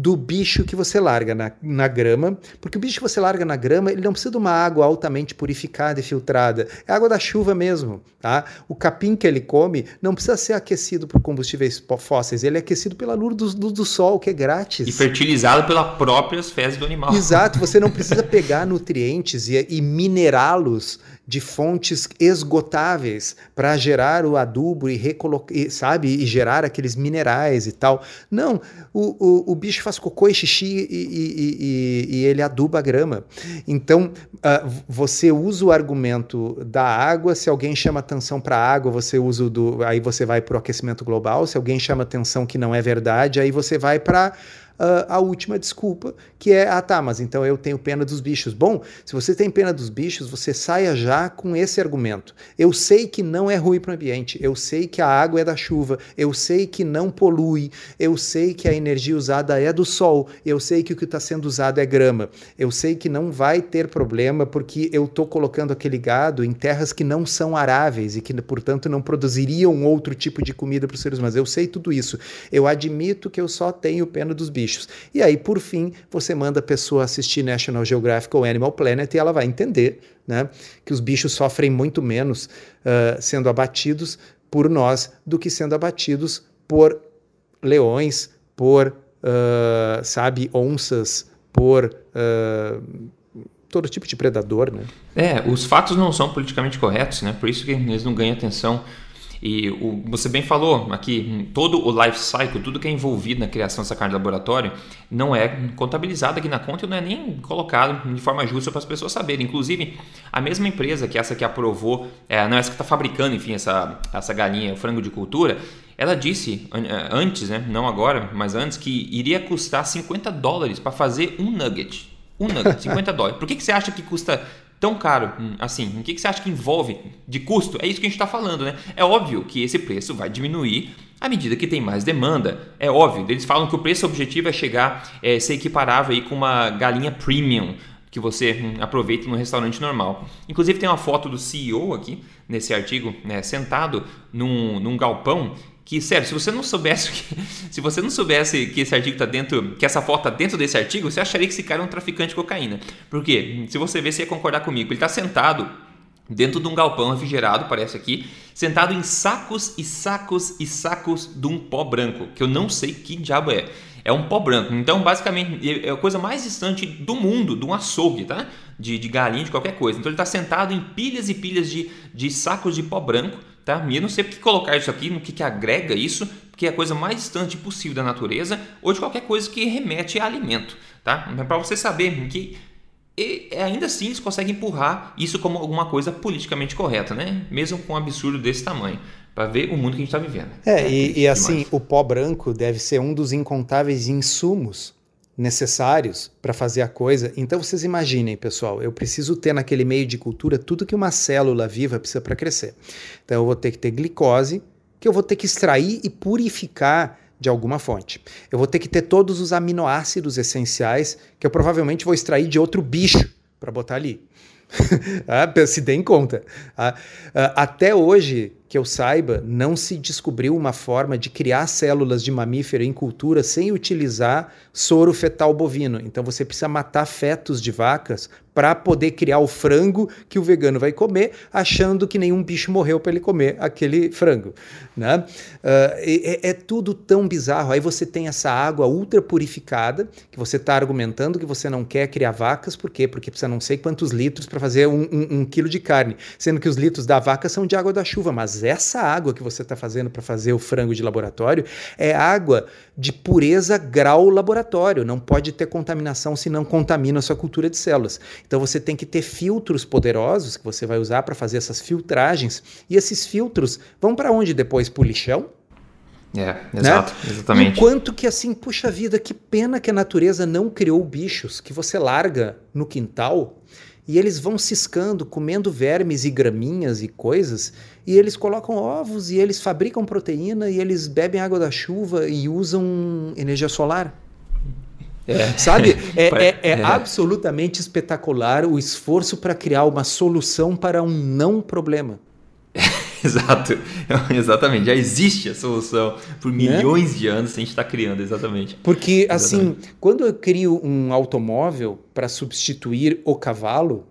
do 0.00 0.16
bicho 0.16 0.64
que 0.64 0.74
você 0.74 0.98
larga 0.98 1.34
na, 1.34 1.52
na 1.62 1.86
grama, 1.86 2.38
porque 2.58 2.78
o 2.78 2.80
bicho 2.80 2.94
que 2.94 3.02
você 3.02 3.20
larga 3.20 3.44
na 3.44 3.54
grama, 3.54 3.92
ele 3.92 4.00
não 4.00 4.12
precisa 4.12 4.30
de 4.30 4.38
uma 4.38 4.50
água 4.50 4.86
altamente 4.86 5.34
purificada 5.34 6.00
e 6.00 6.02
filtrada, 6.02 6.66
é 6.88 6.92
água 6.92 7.06
da 7.06 7.18
chuva 7.18 7.54
mesmo, 7.54 8.00
tá? 8.18 8.46
O 8.66 8.74
capim 8.74 9.14
que 9.14 9.26
ele 9.26 9.40
come 9.40 9.84
não 10.00 10.14
precisa 10.14 10.38
ser 10.38 10.54
aquecido 10.54 11.06
por 11.06 11.20
combustíveis 11.20 11.84
fósseis, 11.98 12.42
ele 12.42 12.56
é 12.56 12.60
aquecido 12.60 12.96
pela 12.96 13.12
luz 13.12 13.36
do, 13.36 13.54
do, 13.54 13.70
do 13.70 13.84
sol, 13.84 14.18
que 14.18 14.30
é 14.30 14.32
grátis. 14.32 14.88
E 14.88 14.92
fertilizado 14.92 15.66
pelas 15.66 15.98
próprias 15.98 16.50
fezes 16.50 16.78
do 16.78 16.86
animal. 16.86 17.14
Exato, 17.14 17.58
você 17.58 17.78
não 17.78 17.90
precisa 17.92 18.22
pegar 18.22 18.66
nutrientes 18.66 19.48
e, 19.50 19.66
e 19.68 19.82
minerá-los 19.82 20.98
de 21.30 21.38
fontes 21.38 22.08
esgotáveis 22.18 23.36
para 23.54 23.76
gerar 23.76 24.26
o 24.26 24.36
adubo 24.36 24.88
e, 24.88 24.96
recolocar, 24.96 25.56
sabe, 25.70 26.08
e 26.08 26.26
gerar 26.26 26.64
aqueles 26.64 26.96
minerais 26.96 27.68
e 27.68 27.72
tal. 27.72 28.02
Não, 28.28 28.60
o, 28.92 29.14
o, 29.24 29.52
o 29.52 29.54
bicho 29.54 29.80
faz 29.80 29.96
cocô 29.96 30.26
e 30.26 30.34
xixi 30.34 30.88
e, 30.90 32.08
e, 32.10 32.16
e, 32.16 32.24
ele 32.24 32.42
aduba 32.42 32.80
a 32.80 32.82
grama. 32.82 33.24
Então, 33.64 34.10
uh, 34.38 34.68
você 34.88 35.30
usa 35.30 35.64
o 35.64 35.70
argumento 35.70 36.58
da 36.64 36.82
água, 36.82 37.36
se 37.36 37.48
alguém 37.48 37.76
chama 37.76 38.00
atenção 38.00 38.40
para 38.40 38.56
a 38.56 38.72
água, 38.72 38.90
você 38.90 39.16
usa 39.16 39.48
do. 39.48 39.84
Aí 39.84 40.00
você 40.00 40.26
vai 40.26 40.40
para 40.40 40.56
o 40.56 40.58
aquecimento 40.58 41.04
global, 41.04 41.46
se 41.46 41.56
alguém 41.56 41.78
chama 41.78 42.02
atenção 42.02 42.44
que 42.44 42.58
não 42.58 42.74
é 42.74 42.82
verdade, 42.82 43.38
aí 43.38 43.52
você 43.52 43.78
vai 43.78 44.00
para 44.00 44.32
uh, 44.80 45.04
a 45.08 45.18
última 45.20 45.58
desculpa, 45.58 46.14
que 46.38 46.50
é, 46.52 46.66
ah 46.66 46.80
tá, 46.80 47.02
mas 47.02 47.20
então 47.20 47.44
eu 47.44 47.58
tenho 47.58 47.78
pena 47.78 48.04
dos 48.04 48.20
bichos. 48.20 48.54
Bom, 48.54 48.82
se 49.04 49.12
você 49.12 49.34
tem 49.34 49.50
pena 49.50 49.72
dos 49.72 49.90
bichos, 49.90 50.30
você 50.30 50.54
saia 50.54 50.96
já 50.96 51.28
com 51.28 51.54
esse 51.54 51.80
argumento. 51.80 52.34
Eu 52.58 52.72
sei 52.72 53.06
que 53.06 53.22
não 53.22 53.50
é 53.50 53.56
ruim 53.56 53.78
para 53.78 53.90
o 53.90 53.94
ambiente, 53.94 54.38
eu 54.42 54.56
sei 54.56 54.86
que 54.86 55.02
a 55.02 55.06
água 55.06 55.40
é 55.40 55.44
da 55.44 55.54
chuva, 55.54 55.98
eu 56.16 56.32
sei 56.32 56.66
que 56.66 56.82
não 56.82 57.10
polui, 57.10 57.70
eu 57.98 58.16
sei 58.16 58.54
que 58.54 58.66
a 58.66 58.72
energia 58.72 59.16
usada 59.16 59.60
é 59.60 59.72
do 59.72 59.84
sol, 59.84 60.28
eu 60.46 60.58
sei 60.58 60.82
que 60.82 60.94
o 60.94 60.96
que 60.96 61.04
está 61.04 61.20
sendo 61.20 61.44
usado 61.44 61.78
é 61.78 61.84
grama, 61.84 62.30
eu 62.58 62.70
sei 62.70 62.94
que 62.94 63.08
não 63.08 63.30
vai 63.30 63.60
ter 63.60 63.88
problema 63.88 64.46
porque 64.46 64.88
eu 64.92 65.04
estou 65.04 65.26
colocando 65.26 65.72
aquele 65.72 65.98
gado 65.98 66.42
em 66.42 66.52
terras 66.52 66.92
que 66.92 67.04
não 67.04 67.26
são 67.26 67.56
aráveis 67.56 68.16
e 68.16 68.20
que, 68.22 68.32
portanto, 68.40 68.88
não 68.88 69.02
produziriam 69.02 69.84
outro 69.84 70.14
tipo 70.14 70.42
de 70.42 70.54
comida 70.54 70.86
para 70.86 70.94
os 70.94 71.00
seres 71.00 71.18
humanos. 71.18 71.36
Eu 71.36 71.44
sei 71.44 71.66
tudo 71.66 71.92
isso. 71.92 72.18
Eu 72.50 72.66
admito 72.66 73.28
que 73.28 73.40
eu 73.40 73.48
só 73.48 73.70
tenho 73.72 74.06
pena 74.06 74.32
dos 74.32 74.48
bichos 74.48 74.69
bichos. 74.70 74.88
E 75.12 75.22
aí, 75.22 75.36
por 75.36 75.58
fim, 75.58 75.92
você 76.10 76.34
manda 76.34 76.60
a 76.60 76.62
pessoa 76.62 77.04
assistir 77.04 77.42
National 77.42 77.84
Geographic 77.84 78.34
ou 78.36 78.44
Animal 78.44 78.72
Planet 78.72 79.12
e 79.12 79.18
ela 79.18 79.32
vai 79.32 79.44
entender 79.44 80.00
né, 80.26 80.48
que 80.84 80.92
os 80.92 81.00
bichos 81.00 81.32
sofrem 81.32 81.70
muito 81.70 82.00
menos 82.00 82.46
uh, 82.46 83.20
sendo 83.20 83.48
abatidos 83.48 84.18
por 84.50 84.68
nós 84.68 85.12
do 85.26 85.38
que 85.38 85.50
sendo 85.50 85.74
abatidos 85.74 86.44
por 86.68 87.00
leões, 87.62 88.30
por, 88.54 88.88
uh, 88.88 90.04
sabe, 90.04 90.48
onças, 90.54 91.30
por. 91.52 91.94
Uh, 92.14 93.10
todo 93.68 93.88
tipo 93.88 94.04
de 94.04 94.16
predador, 94.16 94.72
né? 94.72 94.82
É, 95.14 95.48
os 95.48 95.64
fatos 95.64 95.96
não 95.96 96.12
são 96.12 96.32
politicamente 96.32 96.76
corretos, 96.76 97.22
né? 97.22 97.32
Por 97.38 97.48
isso 97.48 97.64
que 97.64 97.70
eles 97.70 98.02
não 98.02 98.12
ganham 98.12 98.34
atenção 98.34 98.82
E 99.42 99.70
o, 99.70 100.02
você 100.06 100.28
bem 100.28 100.42
falou 100.42 100.92
aqui, 100.92 101.48
todo 101.54 101.86
o 101.86 102.04
life 102.04 102.18
cycle, 102.18 102.60
tudo 102.60 102.78
que 102.78 102.86
é 102.86 102.90
envolvido 102.90 103.40
na 103.40 103.48
criação 103.48 103.82
dessa 103.82 103.96
carne 103.96 104.10
de 104.10 104.16
laboratório, 104.16 104.72
não 105.10 105.34
é 105.34 105.48
contabilizado 105.76 106.38
aqui 106.38 106.48
na 106.48 106.58
conta 106.58 106.84
e 106.84 106.88
não 106.88 106.96
é 106.96 107.00
nem 107.00 107.36
colocado 107.38 108.12
de 108.12 108.20
forma 108.20 108.46
justa 108.46 108.70
para 108.70 108.78
as 108.78 108.84
pessoas 108.84 109.12
saberem. 109.12 109.46
Inclusive, 109.46 109.98
a 110.30 110.40
mesma 110.40 110.68
empresa 110.68 111.08
que 111.08 111.18
essa 111.18 111.34
que 111.34 111.44
aprovou, 111.44 112.08
é, 112.28 112.46
não 112.46 112.58
essa 112.58 112.70
que 112.70 112.74
está 112.74 112.84
fabricando, 112.84 113.34
enfim, 113.34 113.54
essa, 113.54 113.98
essa 114.12 114.34
galinha, 114.34 114.74
o 114.74 114.76
frango 114.76 115.00
de 115.00 115.08
cultura, 115.08 115.58
ela 115.96 116.14
disse 116.14 116.68
é, 116.72 117.08
antes, 117.10 117.48
né, 117.48 117.64
não 117.66 117.88
agora, 117.88 118.30
mas 118.34 118.54
antes, 118.54 118.76
que 118.76 119.08
iria 119.10 119.40
custar 119.40 119.86
50 119.86 120.30
dólares 120.32 120.78
para 120.78 120.92
fazer 120.92 121.36
um 121.38 121.50
nugget. 121.50 122.10
Um 122.38 122.46
nugget, 122.46 122.82
50 122.82 123.12
dólares. 123.12 123.38
Por 123.38 123.48
que, 123.48 123.54
que 123.54 123.62
você 123.62 123.72
acha 123.72 123.90
que 123.90 124.02
custa 124.02 124.42
tão 124.80 124.94
caro 124.94 125.32
hum, 125.38 125.54
assim? 125.58 125.94
O 126.00 126.02
que, 126.02 126.18
você 126.18 126.26
acha 126.26 126.42
que 126.42 126.48
envolve 126.48 126.96
de 127.28 127.38
custo? 127.38 127.78
É 127.80 127.86
isso 127.86 128.00
que 128.00 128.06
a 128.06 128.08
gente 128.08 128.16
está 128.16 128.26
falando, 128.26 128.64
né? 128.64 128.76
É 128.96 129.04
óbvio 129.04 129.44
que 129.44 129.62
esse 129.62 129.78
preço 129.78 130.14
vai 130.14 130.30
diminuir 130.30 130.96
à 131.20 131.28
medida 131.28 131.54
que 131.54 131.66
tem 131.66 131.80
mais 131.80 132.02
demanda. 132.02 132.74
É 132.80 132.90
óbvio, 132.90 133.26
eles 133.28 133.44
falam 133.44 133.68
que 133.68 133.74
o 133.74 133.78
preço 133.78 134.06
objetivo 134.06 134.48
é 134.48 134.52
chegar, 134.52 135.18
é, 135.22 135.38
ser 135.38 135.54
equiparável 135.54 136.14
aí 136.14 136.22
com 136.22 136.34
uma 136.34 136.70
galinha 136.70 137.12
premium 137.12 137.74
que 138.10 138.18
você 138.18 138.52
hum, 138.60 138.82
aproveita 138.82 139.28
no 139.28 139.36
restaurante 139.36 139.80
normal. 139.80 140.26
Inclusive 140.48 140.78
tem 140.78 140.88
uma 140.88 140.96
foto 140.96 141.28
do 141.28 141.38
CEO 141.38 141.94
aqui 141.94 142.22
nesse 142.48 142.74
artigo, 142.74 143.14
né, 143.24 143.42
sentado 143.42 144.04
num, 144.32 144.80
num 144.80 144.96
galpão 144.96 145.54
que, 145.84 146.00
sério, 146.00 146.26
se 146.26 146.32
você 146.32 146.50
não 146.50 146.62
soubesse 146.62 147.10
que, 147.10 147.36
se 147.70 147.80
você 147.80 148.00
não 148.00 148.10
soubesse 148.10 148.66
que 148.66 148.82
esse 148.82 148.94
artigo 148.94 149.16
tá 149.16 149.26
dentro, 149.26 149.76
que 149.76 149.84
essa 149.84 150.00
foto 150.00 150.24
tá 150.24 150.30
dentro 150.30 150.56
desse 150.56 150.76
artigo, 150.76 151.10
você 151.10 151.20
acharia 151.20 151.46
que 151.46 151.52
esse 151.52 151.62
cara 151.62 151.82
é 151.82 151.84
um 151.84 151.88
traficante 151.88 152.30
de 152.30 152.34
cocaína. 152.34 152.78
Porque, 153.08 153.66
se 153.68 153.78
você 153.78 154.00
ver, 154.00 154.12
você 154.12 154.22
ia 154.22 154.28
concordar 154.28 154.60
comigo, 154.60 154.88
ele 154.88 154.96
está 154.96 155.08
sentado 155.08 155.68
dentro 156.28 156.60
de 156.60 156.68
um 156.68 156.74
galpão 156.74 157.10
refrigerado, 157.10 157.66
parece 157.68 157.96
aqui, 157.96 158.26
sentado 158.54 158.94
em 158.94 159.02
sacos 159.02 159.74
e 159.76 159.82
sacos 159.82 160.54
e 160.60 160.66
sacos 160.66 161.28
de 161.34 161.46
um 161.48 161.58
pó 161.58 161.82
branco, 161.82 162.28
que 162.34 162.42
eu 162.42 162.46
não 162.46 162.68
sei 162.68 162.92
que 162.94 163.16
diabo 163.16 163.50
é. 163.50 163.68
É 164.04 164.12
um 164.12 164.28
pó 164.28 164.38
branco. 164.38 164.72
Então, 164.72 165.02
basicamente, 165.02 165.86
é 165.86 165.90
a 165.90 165.96
coisa 165.96 166.18
mais 166.18 166.44
distante 166.44 166.86
do 166.86 167.14
mundo, 167.14 167.54
de 167.54 167.66
um 167.66 167.74
açougue, 167.74 168.24
tá? 168.24 168.46
De, 168.78 168.98
de 168.98 169.08
galinha, 169.08 169.44
de 169.44 169.50
qualquer 169.50 169.76
coisa. 169.76 169.98
Então, 169.98 170.08
ele 170.08 170.14
está 170.14 170.24
sentado 170.24 170.72
em 170.72 170.80
pilhas 170.80 171.28
e 171.28 171.34
pilhas 171.34 171.70
de, 171.70 171.90
de 172.14 172.30
sacos 172.30 172.74
de 172.74 172.82
pó 172.82 172.98
branco, 172.98 173.38
tá? 173.64 173.86
E 173.88 173.96
eu 173.96 174.02
não 174.02 174.08
sei 174.08 174.24
porque 174.24 174.40
colocar 174.40 174.76
isso 174.76 174.90
aqui, 174.90 175.10
no 175.10 175.20
que, 175.20 175.32
que 175.32 175.42
agrega 175.42 175.94
isso, 175.94 176.26
porque 176.50 176.66
é 176.66 176.70
a 176.70 176.72
coisa 176.72 176.94
mais 176.94 177.16
distante 177.16 177.56
possível 177.56 177.94
da 177.94 178.02
natureza 178.02 178.60
ou 178.82 178.92
de 178.92 178.98
qualquer 178.98 179.22
coisa 179.22 179.48
que 179.48 179.64
remete 179.64 180.18
a 180.18 180.26
alimento, 180.26 180.76
tá? 181.02 181.32
Para 181.46 181.58
você 181.58 181.76
saber 181.76 182.28
que 182.28 182.58
e 183.16 183.50
ainda 183.54 183.86
assim 183.86 184.06
eles 184.06 184.20
conseguem 184.20 184.54
empurrar 184.54 185.12
isso 185.18 185.38
como 185.38 185.58
alguma 185.58 185.86
coisa 185.86 186.10
politicamente 186.10 186.74
correta, 186.74 187.14
né? 187.14 187.46
Mesmo 187.50 187.78
com 187.78 187.92
um 187.92 187.96
absurdo 187.96 188.38
desse 188.38 188.64
tamanho, 188.64 188.98
para 189.34 189.46
ver 189.46 189.70
o 189.70 189.76
mundo 189.76 189.90
que 189.90 190.02
a 190.02 190.04
gente 190.04 190.14
está 190.14 190.18
vivendo. 190.18 190.50
É, 190.64 190.82
é 190.82 190.90
e, 190.90 191.20
e 191.20 191.28
assim, 191.28 191.66
o 191.70 191.78
pó 191.78 192.02
branco 192.02 192.54
deve 192.54 192.78
ser 192.78 192.98
um 192.98 193.12
dos 193.12 193.32
incontáveis 193.32 194.08
insumos 194.08 194.94
necessários 195.36 196.30
para 196.42 196.52
fazer 196.52 196.82
a 196.82 196.88
coisa. 196.88 197.32
Então 197.36 197.62
vocês 197.62 197.82
imaginem, 197.84 198.36
pessoal, 198.36 198.82
eu 198.82 198.92
preciso 198.92 199.36
ter 199.36 199.52
naquele 199.52 199.84
meio 199.84 200.06
de 200.06 200.18
cultura 200.18 200.58
tudo 200.58 200.84
que 200.84 200.94
uma 200.94 201.10
célula 201.10 201.66
viva 201.66 201.98
precisa 201.98 202.20
para 202.20 202.36
crescer. 202.36 202.74
Então 203.24 203.38
eu 203.38 203.44
vou 203.44 203.56
ter 203.56 203.70
que 203.70 203.78
ter 203.78 203.90
glicose, 203.90 204.62
que 204.98 205.08
eu 205.08 205.12
vou 205.12 205.22
ter 205.22 205.36
que 205.36 205.46
extrair 205.46 206.00
e 206.04 206.10
purificar 206.10 207.18
de 207.40 207.48
alguma 207.48 207.78
fonte. 207.78 208.22
Eu 208.52 208.58
vou 208.58 208.66
ter 208.66 208.78
que 208.78 208.88
ter 208.88 209.02
todos 209.02 209.40
os 209.40 209.52
aminoácidos 209.52 210.36
essenciais 210.36 211.16
que 211.38 211.46
eu 211.46 211.50
provavelmente 211.50 212.04
vou 212.04 212.12
extrair 212.12 212.46
de 212.46 212.58
outro 212.58 212.82
bicho 212.82 213.32
para 213.58 213.72
botar 213.72 213.94
ali. 213.94 214.22
ah, 215.26 215.66
se 215.66 215.80
deem 215.80 216.02
conta. 216.02 216.42
Ah, 216.76 216.94
ah, 217.34 217.62
até 217.62 217.94
hoje, 217.94 218.52
que 218.70 218.78
eu 218.78 218.84
saiba, 218.84 219.42
não 219.44 219.74
se 219.74 219.96
descobriu 219.96 220.56
uma 220.56 220.72
forma 220.72 221.18
de 221.18 221.28
criar 221.28 221.66
células 221.66 222.22
de 222.22 222.30
mamífero 222.30 222.84
em 222.84 222.92
cultura 222.92 223.42
sem 223.42 223.72
utilizar 223.72 224.54
soro 224.72 225.12
fetal 225.12 225.52
bovino. 225.52 226.00
Então 226.00 226.22
você 226.22 226.44
precisa 226.44 226.68
matar 226.68 227.04
fetos 227.04 227.60
de 227.60 227.72
vacas 227.72 228.30
para 228.54 228.74
poder 228.74 229.12
criar 229.12 229.38
o 229.38 229.46
frango 229.46 230.08
que 230.28 230.38
o 230.38 230.42
vegano 230.42 230.78
vai 230.78 230.92
comer, 230.92 231.32
achando 231.52 232.06
que 232.06 232.18
nenhum 232.18 232.42
bicho 232.42 232.70
morreu 232.70 232.98
para 232.98 233.12
ele 233.12 233.20
comer 233.20 233.56
aquele 233.58 234.10
frango. 234.10 234.54
Né? 234.96 235.16
Uh, 235.16 235.96
é, 235.98 236.50
é, 236.50 236.52
tudo 236.52 236.92
tão 236.92 237.26
bizarro. 237.26 237.72
Aí 237.72 237.80
você 237.80 238.04
tem 238.04 238.28
essa 238.28 238.50
água 238.50 238.86
ultra 238.86 239.22
purificada, 239.22 240.08
que 240.30 240.38
você 240.38 240.56
está 240.56 240.74
argumentando 240.74 241.38
que 241.38 241.46
você 241.46 241.70
não 241.70 241.84
quer 241.84 242.08
criar 242.08 242.32
vacas, 242.32 242.76
por 242.76 242.90
quê? 242.90 243.06
Porque 243.06 243.30
precisa 243.30 243.48
não 243.48 243.60
sei 243.60 243.78
quantos 243.78 244.10
litros 244.10 244.46
para 244.46 244.60
fazer 244.60 244.86
um, 244.88 245.08
um, 245.10 245.40
um, 245.40 245.44
quilo 245.44 245.68
de 245.68 245.80
carne, 245.80 246.16
sendo 246.38 246.60
que 246.60 246.68
os 246.68 246.76
litros 246.76 247.06
da 247.06 247.18
vaca 247.18 247.48
são 247.48 247.66
de 247.66 247.76
água 247.76 247.92
da 247.92 248.04
chuva, 248.04 248.32
mas 248.32 248.59
essa 248.62 249.00
água 249.00 249.32
que 249.34 249.42
você 249.42 249.62
está 249.62 249.76
fazendo 249.76 250.10
para 250.10 250.22
fazer 250.22 250.52
o 250.52 250.58
frango 250.58 250.94
de 250.94 251.02
laboratório 251.02 251.64
é 251.96 252.14
água 252.14 252.66
de 252.96 253.12
pureza 253.12 253.78
grau 253.78 254.28
laboratório, 254.28 255.04
não 255.04 255.18
pode 255.18 255.52
ter 255.52 255.66
contaminação 255.66 256.36
se 256.36 256.50
não 256.50 256.64
contamina 256.64 257.18
a 257.18 257.22
sua 257.22 257.36
cultura 257.36 257.70
de 257.70 257.76
células. 257.76 258.20
Então 258.46 258.60
você 258.60 258.78
tem 258.78 258.94
que 258.94 259.06
ter 259.06 259.22
filtros 259.22 259.84
poderosos 259.84 260.56
que 260.56 260.64
você 260.64 260.86
vai 260.86 260.98
usar 260.98 261.22
para 261.22 261.34
fazer 261.34 261.56
essas 261.56 261.80
filtragens. 261.80 262.62
E 262.88 262.96
esses 262.96 263.26
filtros 263.26 263.80
vão 264.00 264.14
para 264.14 264.30
onde 264.30 264.52
depois? 264.52 264.88
Para 264.88 265.02
o 265.02 265.04
lixão? 265.04 265.48
É, 266.36 266.56
exato, 266.78 267.12
né? 267.12 267.30
exatamente. 267.30 267.76
Enquanto 267.76 268.12
que 268.12 268.26
assim, 268.26 268.54
puxa 268.54 268.90
vida, 268.90 269.18
que 269.18 269.34
pena 269.34 269.80
que 269.80 269.90
a 269.90 269.92
natureza 269.92 270.46
não 270.46 270.70
criou 270.70 271.02
bichos 271.04 271.60
que 271.60 271.72
você 271.72 271.98
larga 271.98 272.56
no 272.72 272.86
quintal 272.86 273.60
e 274.10 274.18
eles 274.18 274.40
vão 274.40 274.58
ciscando, 274.58 275.24
comendo 275.24 275.70
vermes 275.70 276.24
e 276.24 276.30
graminhas 276.30 277.00
e 277.00 277.06
coisas, 277.06 277.72
e 278.04 278.18
eles 278.18 278.36
colocam 278.36 278.74
ovos 278.74 279.30
e 279.30 279.38
eles 279.38 279.62
fabricam 279.62 280.04
proteína 280.04 280.68
e 280.68 280.80
eles 280.80 281.06
bebem 281.06 281.40
água 281.40 281.60
da 281.60 281.70
chuva 281.70 282.28
e 282.28 282.48
usam 282.48 283.32
energia 283.36 283.68
solar. 283.68 284.12
É. 285.28 285.56
Sabe? 285.56 285.96
É, 286.16 286.26
é, 286.44 286.48
é, 286.48 286.70
é, 286.70 286.82
absolutamente 286.82 287.80
espetacular 287.80 288.66
o 288.66 288.80
esforço 288.80 289.36
para 289.36 289.54
criar 289.54 289.84
uma 289.84 290.02
solução 290.02 290.74
para 290.74 291.00
um 291.04 291.08
não 291.08 291.62
problema. 291.62 292.18
Exato, 293.24 293.78
exatamente. 294.34 294.86
Já 294.86 294.94
existe 294.94 295.48
a 295.48 295.54
solução 295.54 296.16
por 296.40 296.50
né? 296.50 296.58
milhões 296.58 297.12
né? 297.12 297.18
de 297.18 297.28
anos, 297.28 297.52
a 297.52 297.60
gente 297.60 297.68
está 297.68 297.84
criando, 297.84 298.22
exatamente. 298.22 298.76
Porque, 298.82 299.26
assim, 299.28 299.56
exatamente. 299.56 299.78
assim, 299.80 299.94
quando 300.00 300.26
eu 300.26 300.34
crio 300.34 300.80
um 300.84 301.12
automóvel 301.12 301.98
para 302.14 302.28
substituir 302.28 303.20
o 303.24 303.34
cavalo, 303.34 304.06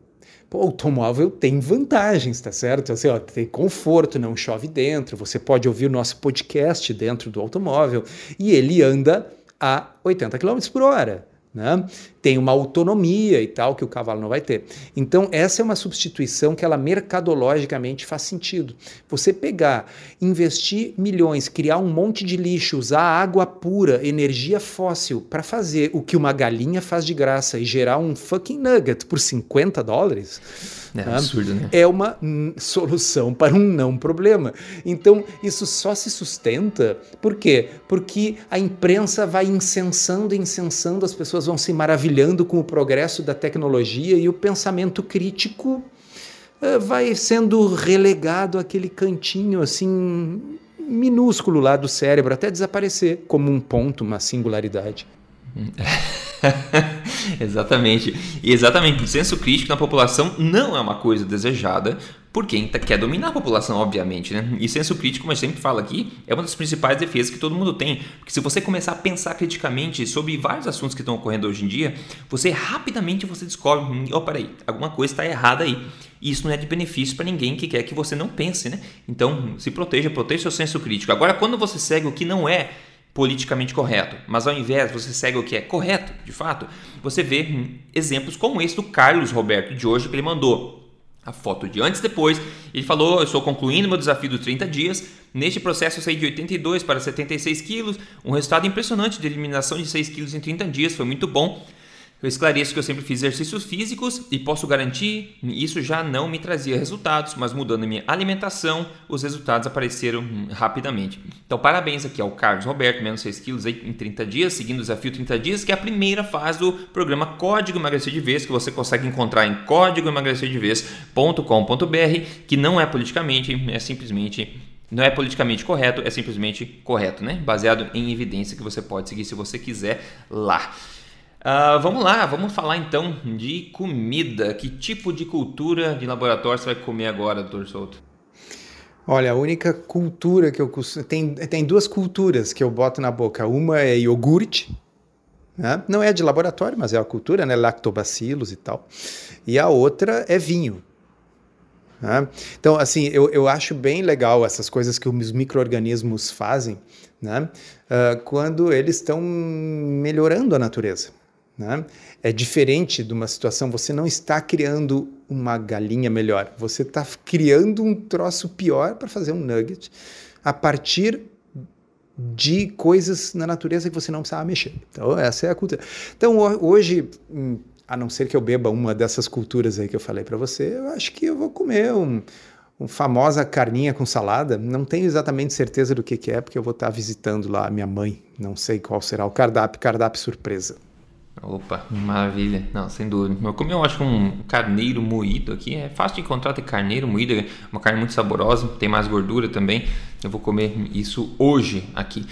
o 0.51 0.61
automóvel 0.61 1.29
tem 1.29 1.59
vantagens, 1.59 2.41
tá 2.41 2.51
certo? 2.51 2.91
Assim, 2.91 3.07
ó, 3.07 3.19
tem 3.19 3.45
conforto, 3.45 4.17
não 4.17 4.35
chove 4.35 4.67
dentro, 4.67 5.15
você 5.15 5.37
pode 5.37 5.67
ouvir 5.67 5.85
o 5.85 5.89
nosso 5.89 6.17
podcast 6.17 6.91
dentro 6.93 7.29
do 7.29 7.39
automóvel 7.39 8.03
e 8.37 8.51
ele 8.51 8.81
anda 8.81 9.27
a 9.59 9.91
80 10.03 10.37
km 10.39 10.57
por 10.71 10.81
hora. 10.81 11.27
Né? 11.53 11.83
Tem 12.21 12.37
uma 12.37 12.51
autonomia 12.51 13.41
e 13.41 13.47
tal 13.47 13.75
que 13.75 13.83
o 13.83 13.87
cavalo 13.87 14.19
não 14.19 14.29
vai 14.29 14.41
ter. 14.41 14.65
Então, 14.95 15.29
essa 15.31 15.61
é 15.61 15.63
uma 15.63 15.75
substituição 15.75 16.55
que 16.55 16.65
ela 16.65 16.77
mercadologicamente 16.77 18.05
faz 18.05 18.23
sentido. 18.23 18.75
Você 19.07 19.31
pegar, 19.31 19.91
investir 20.21 20.93
milhões, 20.97 21.47
criar 21.47 21.77
um 21.77 21.89
monte 21.89 22.25
de 22.25 22.35
lixo, 22.35 22.77
usar 22.77 23.01
água 23.01 23.45
pura, 23.45 24.05
energia 24.05 24.59
fóssil 24.59 25.21
para 25.21 25.43
fazer 25.43 25.91
o 25.93 26.01
que 26.01 26.17
uma 26.17 26.33
galinha 26.33 26.81
faz 26.81 27.05
de 27.05 27.13
graça 27.13 27.57
e 27.59 27.65
gerar 27.65 27.97
um 27.97 28.15
fucking 28.15 28.57
nugget 28.57 29.05
por 29.05 29.19
50 29.19 29.83
dólares 29.83 30.41
é 30.95 31.03
tá? 31.03 31.17
absurdo, 31.17 31.53
né? 31.53 31.69
É 31.71 31.85
uma 31.85 32.17
solução 32.57 33.33
para 33.33 33.53
um 33.53 33.59
não 33.59 33.97
problema. 33.97 34.53
Então, 34.85 35.23
isso 35.43 35.65
só 35.65 35.93
se 35.93 36.09
sustenta. 36.09 36.97
Por 37.21 37.35
quê? 37.35 37.69
Porque 37.87 38.37
a 38.49 38.57
imprensa 38.57 39.27
vai 39.27 39.45
incensando, 39.45 40.33
incensando, 40.33 41.05
as 41.05 41.13
pessoas 41.13 41.45
vão 41.45 41.57
se 41.57 41.71
maravilhando 41.71 42.08
com 42.45 42.59
o 42.59 42.63
progresso 42.63 43.21
da 43.21 43.33
tecnologia 43.33 44.17
e 44.17 44.27
o 44.27 44.33
pensamento 44.33 45.03
crítico 45.03 45.83
uh, 46.61 46.79
vai 46.79 47.13
sendo 47.15 47.73
relegado 47.73 48.57
àquele 48.57 48.89
cantinho 48.89 49.61
assim 49.61 50.41
minúsculo 50.79 51.59
lá 51.59 51.77
do 51.77 51.87
cérebro 51.87 52.33
até 52.33 52.49
desaparecer 52.49 53.23
como 53.27 53.51
um 53.51 53.59
ponto, 53.59 54.03
uma 54.03 54.19
singularidade. 54.19 55.05
exatamente. 57.39 58.15
E 58.41 58.51
exatamente, 58.51 59.03
o 59.03 59.07
senso 59.07 59.37
crítico 59.37 59.69
na 59.69 59.77
população 59.77 60.35
não 60.37 60.75
é 60.75 60.79
uma 60.79 60.95
coisa 60.95 61.25
desejada 61.25 61.97
por 62.39 62.45
quem 62.45 62.69
tá, 62.69 62.79
quer 62.79 62.97
dominar 62.97 63.27
a 63.27 63.31
população, 63.33 63.75
obviamente. 63.75 64.33
Né? 64.33 64.55
E 64.61 64.69
senso 64.69 64.95
crítico, 64.95 65.23
como 65.23 65.33
a 65.33 65.35
gente 65.35 65.41
sempre 65.41 65.61
fala 65.61 65.81
aqui, 65.81 66.09
é 66.25 66.33
uma 66.33 66.41
das 66.41 66.55
principais 66.55 66.97
defesas 66.97 67.29
que 67.29 67.37
todo 67.37 67.53
mundo 67.53 67.73
tem. 67.73 68.01
Porque 68.17 68.31
se 68.31 68.39
você 68.39 68.61
começar 68.61 68.93
a 68.93 68.95
pensar 68.95 69.33
criticamente 69.33 70.07
sobre 70.07 70.37
vários 70.37 70.65
assuntos 70.65 70.95
que 70.95 71.01
estão 71.01 71.15
ocorrendo 71.15 71.49
hoje 71.49 71.65
em 71.65 71.67
dia, 71.67 71.95
você 72.29 72.49
rapidamente 72.49 73.25
você 73.25 73.43
descobre, 73.43 73.83
hum, 73.93 74.05
oh, 74.13 74.21
peraí, 74.21 74.49
alguma 74.65 74.89
coisa 74.89 75.11
está 75.11 75.25
errada 75.25 75.65
aí. 75.65 75.85
E 76.21 76.31
isso 76.31 76.47
não 76.47 76.53
é 76.53 76.55
de 76.55 76.65
benefício 76.65 77.13
para 77.13 77.25
ninguém 77.25 77.57
que 77.57 77.67
quer 77.67 77.83
que 77.83 77.93
você 77.93 78.15
não 78.15 78.29
pense, 78.29 78.69
né? 78.69 78.79
Então, 79.05 79.55
se 79.57 79.69
proteja, 79.69 80.09
proteja 80.09 80.43
seu 80.43 80.51
senso 80.51 80.79
crítico. 80.79 81.11
Agora, 81.11 81.33
quando 81.33 81.57
você 81.57 81.77
segue 81.77 82.07
o 82.07 82.13
que 82.13 82.23
não 82.23 82.47
é 82.47 82.69
politicamente 83.13 83.73
correto, 83.73 84.15
mas 84.29 84.47
ao 84.47 84.53
invés 84.53 84.93
você 84.93 85.11
segue 85.11 85.37
o 85.37 85.43
que 85.43 85.57
é 85.57 85.61
correto, 85.61 86.13
de 86.23 86.31
fato, 86.31 86.65
você 87.03 87.21
vê 87.21 87.41
hum, 87.41 87.79
exemplos 87.93 88.37
como 88.37 88.61
esse 88.61 88.77
do 88.77 88.83
Carlos 88.83 89.29
Roberto 89.29 89.75
de 89.75 89.85
hoje 89.85 90.07
que 90.07 90.15
ele 90.15 90.21
mandou. 90.21 90.78
A 91.25 91.31
foto 91.31 91.67
de 91.67 91.81
antes 91.81 91.99
e 91.99 92.03
depois. 92.03 92.39
Ele 92.73 92.83
falou: 92.83 93.19
Eu 93.19 93.23
estou 93.23 93.41
concluindo 93.41 93.87
meu 93.87 93.97
desafio 93.97 94.29
dos 94.29 94.39
30 94.41 94.67
dias. 94.67 95.03
Neste 95.33 95.59
processo, 95.59 95.99
eu 95.99 96.03
saí 96.03 96.15
de 96.15 96.25
82 96.25 96.81
para 96.81 96.99
76 96.99 97.61
quilos, 97.61 97.99
um 98.25 98.31
resultado 98.31 98.65
impressionante 98.65 99.21
de 99.21 99.27
eliminação 99.27 99.77
de 99.77 99.85
6 99.85 100.09
quilos 100.09 100.33
em 100.33 100.39
30 100.39 100.65
dias. 100.65 100.95
Foi 100.95 101.05
muito 101.05 101.27
bom. 101.27 101.65
Eu 102.21 102.27
esclareço 102.27 102.73
que 102.73 102.79
eu 102.79 102.83
sempre 102.83 103.01
fiz 103.01 103.23
exercícios 103.23 103.63
físicos 103.63 104.23
e 104.29 104.37
posso 104.37 104.67
garantir 104.67 105.37
isso 105.41 105.81
já 105.81 106.03
não 106.03 106.27
me 106.27 106.37
trazia 106.37 106.77
resultados, 106.77 107.35
mas 107.35 107.53
mudando 107.53 107.87
minha 107.87 108.03
alimentação, 108.05 108.85
os 109.07 109.23
resultados 109.23 109.65
apareceram 109.65 110.19
hum, 110.19 110.49
rapidamente. 110.51 111.17
Então, 111.45 111.57
parabéns 111.57 112.05
aqui 112.05 112.21
ao 112.21 112.31
Carlos 112.31 112.65
Roberto, 112.65 113.01
menos 113.01 113.21
6 113.21 113.39
quilos 113.39 113.65
em 113.65 113.93
30 113.93 114.25
dias, 114.25 114.51
seguindo 114.51 114.79
o 114.79 114.81
desafio 114.81 115.13
30 115.13 115.39
dias, 115.39 115.63
que 115.63 115.71
é 115.71 115.75
a 115.75 115.77
primeira 115.77 116.21
fase 116.21 116.59
do 116.59 116.73
programa 116.73 117.25
Código 117.25 117.79
Emagrecer 117.79 118.11
de 118.11 118.19
Vez, 118.19 118.45
que 118.45 118.51
você 118.51 118.69
consegue 118.69 119.07
encontrar 119.07 119.47
em 119.47 119.55
códigoemagrecerdevez.com.br, 119.63 122.21
que 122.45 122.57
não 122.57 122.81
é 122.81 122.85
politicamente, 122.85 123.65
é 123.71 123.79
simplesmente 123.79 124.61
não 124.91 125.03
é 125.03 125.09
politicamente 125.09 125.63
correto, 125.63 126.01
é 126.03 126.09
simplesmente 126.09 126.65
correto, 126.83 127.23
né? 127.23 127.35
Baseado 127.35 127.89
em 127.93 128.11
evidência 128.11 128.57
que 128.57 128.63
você 128.63 128.81
pode 128.81 129.07
seguir 129.07 129.23
se 129.23 129.35
você 129.35 129.57
quiser 129.59 130.03
lá. 130.29 130.73
Uh, 131.39 131.79
vamos 131.81 132.03
lá, 132.03 132.25
vamos 132.25 132.51
falar 132.53 132.77
então 132.77 133.15
de 133.37 133.69
comida. 133.73 134.53
Que 134.53 134.69
tipo 134.69 135.13
de 135.13 135.25
cultura 135.25 135.95
de 135.95 136.05
laboratório 136.05 136.59
você 136.59 136.73
vai 136.73 136.75
comer 136.75 137.07
agora, 137.07 137.41
doutor 137.41 137.67
Souto? 137.67 138.03
Olha, 139.07 139.31
a 139.31 139.35
única 139.35 139.73
cultura 139.73 140.51
que 140.51 140.61
eu 140.61 140.69
tem 141.07 141.33
tem 141.33 141.65
duas 141.65 141.87
culturas 141.87 142.53
que 142.53 142.63
eu 142.63 142.69
boto 142.69 142.99
na 143.01 143.09
boca. 143.09 143.47
Uma 143.47 143.79
é 143.79 143.97
iogurte, 143.97 144.77
né? 145.57 145.81
não 145.87 146.03
é 146.03 146.11
de 146.13 146.21
laboratório, 146.21 146.77
mas 146.77 146.93
é 146.93 146.97
a 146.97 147.03
cultura, 147.03 147.45
né? 147.45 147.55
Lactobacilos 147.55 148.51
e 148.51 148.55
tal. 148.55 148.87
E 149.47 149.57
a 149.57 149.67
outra 149.69 150.25
é 150.27 150.37
vinho. 150.37 150.83
Né? 152.01 152.27
Então, 152.59 152.77
assim, 152.77 153.07
eu, 153.07 153.29
eu 153.29 153.47
acho 153.47 153.73
bem 153.73 154.01
legal 154.01 154.45
essas 154.45 154.69
coisas 154.69 154.99
que 154.99 155.09
os 155.09 155.31
micro-organismos 155.31 156.29
fazem 156.29 156.77
né? 157.21 157.49
Uh, 157.89 158.21
quando 158.23 158.71
eles 158.71 158.97
estão 158.97 159.21
melhorando 159.21 160.55
a 160.55 160.59
natureza. 160.59 161.09
Né? 161.59 161.85
É 162.23 162.31
diferente 162.31 163.03
de 163.03 163.11
uma 163.11 163.27
situação, 163.27 163.69
você 163.69 163.91
não 163.91 164.07
está 164.07 164.39
criando 164.39 165.09
uma 165.27 165.57
galinha 165.57 166.09
melhor, 166.09 166.53
você 166.57 166.83
está 166.83 167.05
criando 167.25 167.83
um 167.83 167.93
troço 167.93 168.47
pior 168.47 168.95
para 168.95 169.09
fazer 169.09 169.33
um 169.33 169.39
nugget 169.41 169.91
a 170.41 170.53
partir 170.53 171.19
de 172.17 172.67
coisas 172.67 173.33
na 173.33 173.45
natureza 173.45 173.89
que 173.89 173.95
você 173.95 174.09
não 174.09 174.21
precisava 174.21 174.45
mexer. 174.45 174.73
Então, 174.89 175.19
essa 175.19 175.47
é 175.47 175.49
a 175.49 175.55
cultura. 175.55 175.81
Então, 176.15 176.37
hoje, 176.37 177.09
hum, 177.29 177.59
a 177.85 177.97
não 177.97 178.09
ser 178.09 178.29
que 178.29 178.37
eu 178.37 178.41
beba 178.41 178.69
uma 178.69 178.95
dessas 178.95 179.27
culturas 179.27 179.79
aí 179.79 179.89
que 179.89 179.95
eu 179.97 179.99
falei 179.99 180.23
para 180.23 180.37
você, 180.37 180.77
eu 180.77 180.87
acho 180.89 181.11
que 181.11 181.25
eu 181.25 181.35
vou 181.35 181.49
comer 181.49 181.93
um 181.93 182.21
famosa 182.87 183.43
carninha 183.43 183.93
com 183.93 184.05
salada. 184.05 184.57
Não 184.57 184.85
tenho 184.85 185.05
exatamente 185.05 185.53
certeza 185.53 185.93
do 185.93 186.01
que, 186.01 186.15
que 186.15 186.31
é, 186.31 186.39
porque 186.39 186.57
eu 186.57 186.63
vou 186.63 186.71
estar 186.71 186.89
visitando 186.89 187.51
lá 187.51 187.67
a 187.67 187.69
minha 187.69 187.87
mãe. 187.87 188.23
Não 188.37 188.55
sei 188.55 188.79
qual 188.79 189.01
será 189.01 189.25
o 189.25 189.31
cardápio, 189.31 189.79
cardápio 189.79 190.21
surpresa. 190.21 190.77
Opa, 191.41 191.85
maravilha. 191.89 192.67
Não, 192.73 192.89
sem 192.89 193.07
dúvida. 193.07 193.37
Eu 193.41 193.53
comi, 193.53 193.71
eu 193.71 193.83
acho, 193.83 194.03
um 194.03 194.39
carneiro 194.47 195.01
moído 195.01 195.53
aqui. 195.53 195.75
É 195.75 195.89
fácil 195.89 196.15
de 196.15 196.21
encontrar 196.21 196.53
ter 196.53 196.61
carneiro 196.61 197.07
moído. 197.07 197.33
É 197.33 197.45
uma 197.71 197.79
carne 197.79 197.99
muito 197.99 198.13
saborosa, 198.13 198.67
tem 198.79 198.89
mais 198.89 199.07
gordura 199.07 199.47
também. 199.47 199.85
Eu 200.23 200.29
vou 200.29 200.39
comer 200.39 200.89
isso 200.93 201.33
hoje 201.39 201.87
aqui. 201.95 202.25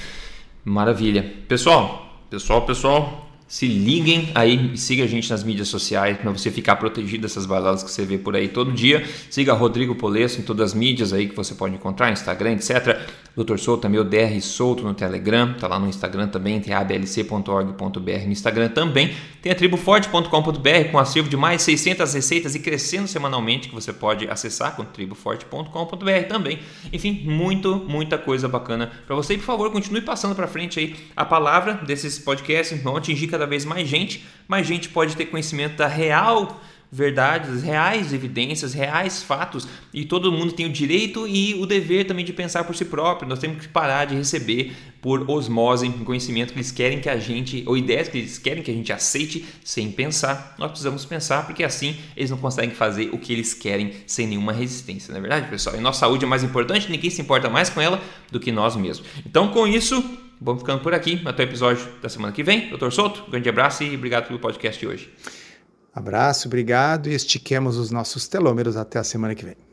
Maravilha. 0.64 1.24
Pessoal, 1.48 2.22
pessoal, 2.30 2.64
pessoal, 2.64 3.27
se 3.48 3.66
liguem 3.66 4.30
aí 4.36 4.72
e 4.74 4.78
siga 4.78 5.06
a 5.06 5.08
gente 5.08 5.30
nas 5.30 5.44
mídias 5.44 5.70
sociais 5.70 6.18
para 6.18 6.32
você 6.32 6.52
ficar 6.52 6.76
protegido 6.76 7.22
dessas 7.22 7.46
baladas 7.46 7.82
que 7.82 7.90
você 7.90 8.06
vê 8.06 8.18
por 8.18 8.36
aí 8.36 8.50
todo 8.50 8.72
dia. 8.72 9.06
Siga 9.30 9.54
Rodrigo 9.54 9.96
Polesso 9.96 10.40
em 10.42 10.44
todas 10.44 10.72
as 10.72 10.74
mídias 10.74 11.14
aí 11.14 11.30
que 11.30 11.36
você 11.36 11.56
pode 11.56 11.76
encontrar, 11.76 12.12
Instagram, 12.12 12.54
etc. 12.54 13.00
Dr. 13.38 13.58
Souto 13.60 13.84
também, 13.84 14.00
o 14.00 14.04
DR 14.04 14.42
Souto 14.42 14.84
no 14.84 14.96
Telegram, 14.96 15.54
tá 15.54 15.68
lá 15.68 15.78
no 15.78 15.88
Instagram 15.88 16.28
também, 16.28 16.60
tem 16.60 16.74
ablc.org.br 16.74 18.26
no 18.26 18.32
Instagram 18.32 18.70
também. 18.70 19.14
Tem 19.44 19.52
a 19.52 19.56
triboforte.com.br 19.56 20.92
com 20.92 20.98
acervo 20.98 21.30
de 21.30 21.38
mais 21.38 21.62
600 21.62 22.14
receitas 22.16 22.56
e 22.56 22.60
crescendo 22.60 23.08
semanalmente 23.08 23.70
que 23.70 23.76
você 23.76 23.94
pode 23.94 24.28
acessar 24.28 24.76
com 24.76 24.84
triboforte.com.br 24.84 26.28
também. 26.28 26.60
Enfim, 26.92 27.22
muito, 27.26 27.76
muita 27.88 28.18
coisa 28.18 28.48
bacana 28.48 28.92
para 29.06 29.16
você. 29.16 29.36
E 29.36 29.38
por 29.38 29.46
favor, 29.46 29.72
continue 29.72 30.02
passando 30.02 30.36
para 30.36 30.48
frente 30.48 30.80
aí 30.80 30.96
a 31.16 31.24
palavra 31.24 31.76
desses 31.76 32.18
podcasts, 32.18 32.82
vão 32.82 32.98
atingir 32.98 33.28
cada 33.38 33.46
vez 33.46 33.64
mais 33.64 33.88
gente, 33.88 34.26
mais 34.48 34.66
gente 34.66 34.90
pode 34.90 35.16
ter 35.16 35.26
conhecimento 35.26 35.78
da 35.78 35.88
real 35.88 36.60
verdades, 36.92 37.64
reais 37.64 38.14
evidências, 38.14 38.74
reais 38.74 39.22
fatos 39.22 39.68
e 39.94 40.06
todo 40.06 40.32
mundo 40.32 40.54
tem 40.54 40.66
o 40.66 40.70
direito 40.70 41.28
e 41.28 41.54
o 41.56 41.66
dever 41.66 42.06
também 42.06 42.24
de 42.24 42.32
pensar 42.32 42.64
por 42.64 42.76
si 42.76 42.86
próprio. 42.86 43.28
Nós 43.28 43.40
temos 43.40 43.60
que 43.62 43.68
parar 43.68 44.06
de 44.06 44.16
receber 44.16 44.74
por 45.02 45.30
osmose 45.30 45.90
conhecimento 46.06 46.54
que 46.54 46.60
eles 46.60 46.72
querem 46.72 47.00
que 47.00 47.10
a 47.10 47.18
gente, 47.18 47.64
ou 47.68 47.78
ideias 47.78 48.08
que 48.08 48.18
eles 48.18 48.38
querem 48.38 48.64
que 48.64 48.72
a 48.72 48.74
gente 48.74 48.92
aceite 48.94 49.46
sem 49.64 49.92
pensar. 49.92 50.56
Nós 50.58 50.70
precisamos 50.70 51.04
pensar 51.04 51.46
porque 51.46 51.64
assim 51.64 51.98
eles 52.16 52.30
não 52.30 52.38
conseguem 52.38 52.74
fazer 52.74 53.10
o 53.12 53.18
que 53.18 53.34
eles 53.34 53.54
querem 53.54 53.92
sem 54.06 54.26
nenhuma 54.26 54.54
resistência, 54.54 55.12
não 55.12 55.20
é 55.20 55.22
verdade, 55.22 55.50
pessoal? 55.50 55.76
E 55.76 55.82
nossa 55.82 56.00
saúde 56.00 56.24
é 56.24 56.28
mais 56.28 56.44
importante, 56.44 56.90
ninguém 56.90 57.10
se 57.10 57.22
importa 57.22 57.50
mais 57.50 57.70
com 57.70 57.82
ela 57.82 58.02
do 58.32 58.40
que 58.40 58.52
nós 58.52 58.76
mesmos. 58.78 59.08
Então, 59.26 59.50
com 59.50 59.68
isso, 59.68 60.02
vamos 60.40 60.62
ficando 60.62 60.82
por 60.82 60.94
aqui. 60.94 61.22
Até 61.26 61.44
o 61.44 61.46
episódio 61.46 61.88
da 62.02 62.10
semana 62.10 62.34
que 62.34 62.44
vem. 62.44 62.70
Doutor 62.70 62.92
Souto, 62.92 63.30
grande 63.30 63.50
abraço 63.50 63.84
e 63.84 63.96
obrigado 63.96 64.28
pelo 64.28 64.40
podcast 64.40 64.80
de 64.80 64.88
hoje. 64.88 65.14
Abraço, 65.94 66.48
obrigado 66.48 67.10
e 67.10 67.14
estiquemos 67.14 67.78
os 67.78 67.90
nossos 67.92 68.28
telômeros 68.28 68.78
até 68.78 69.00
a 69.00 69.04
semana 69.04 69.34
que 69.34 69.44
vem. 69.44 69.67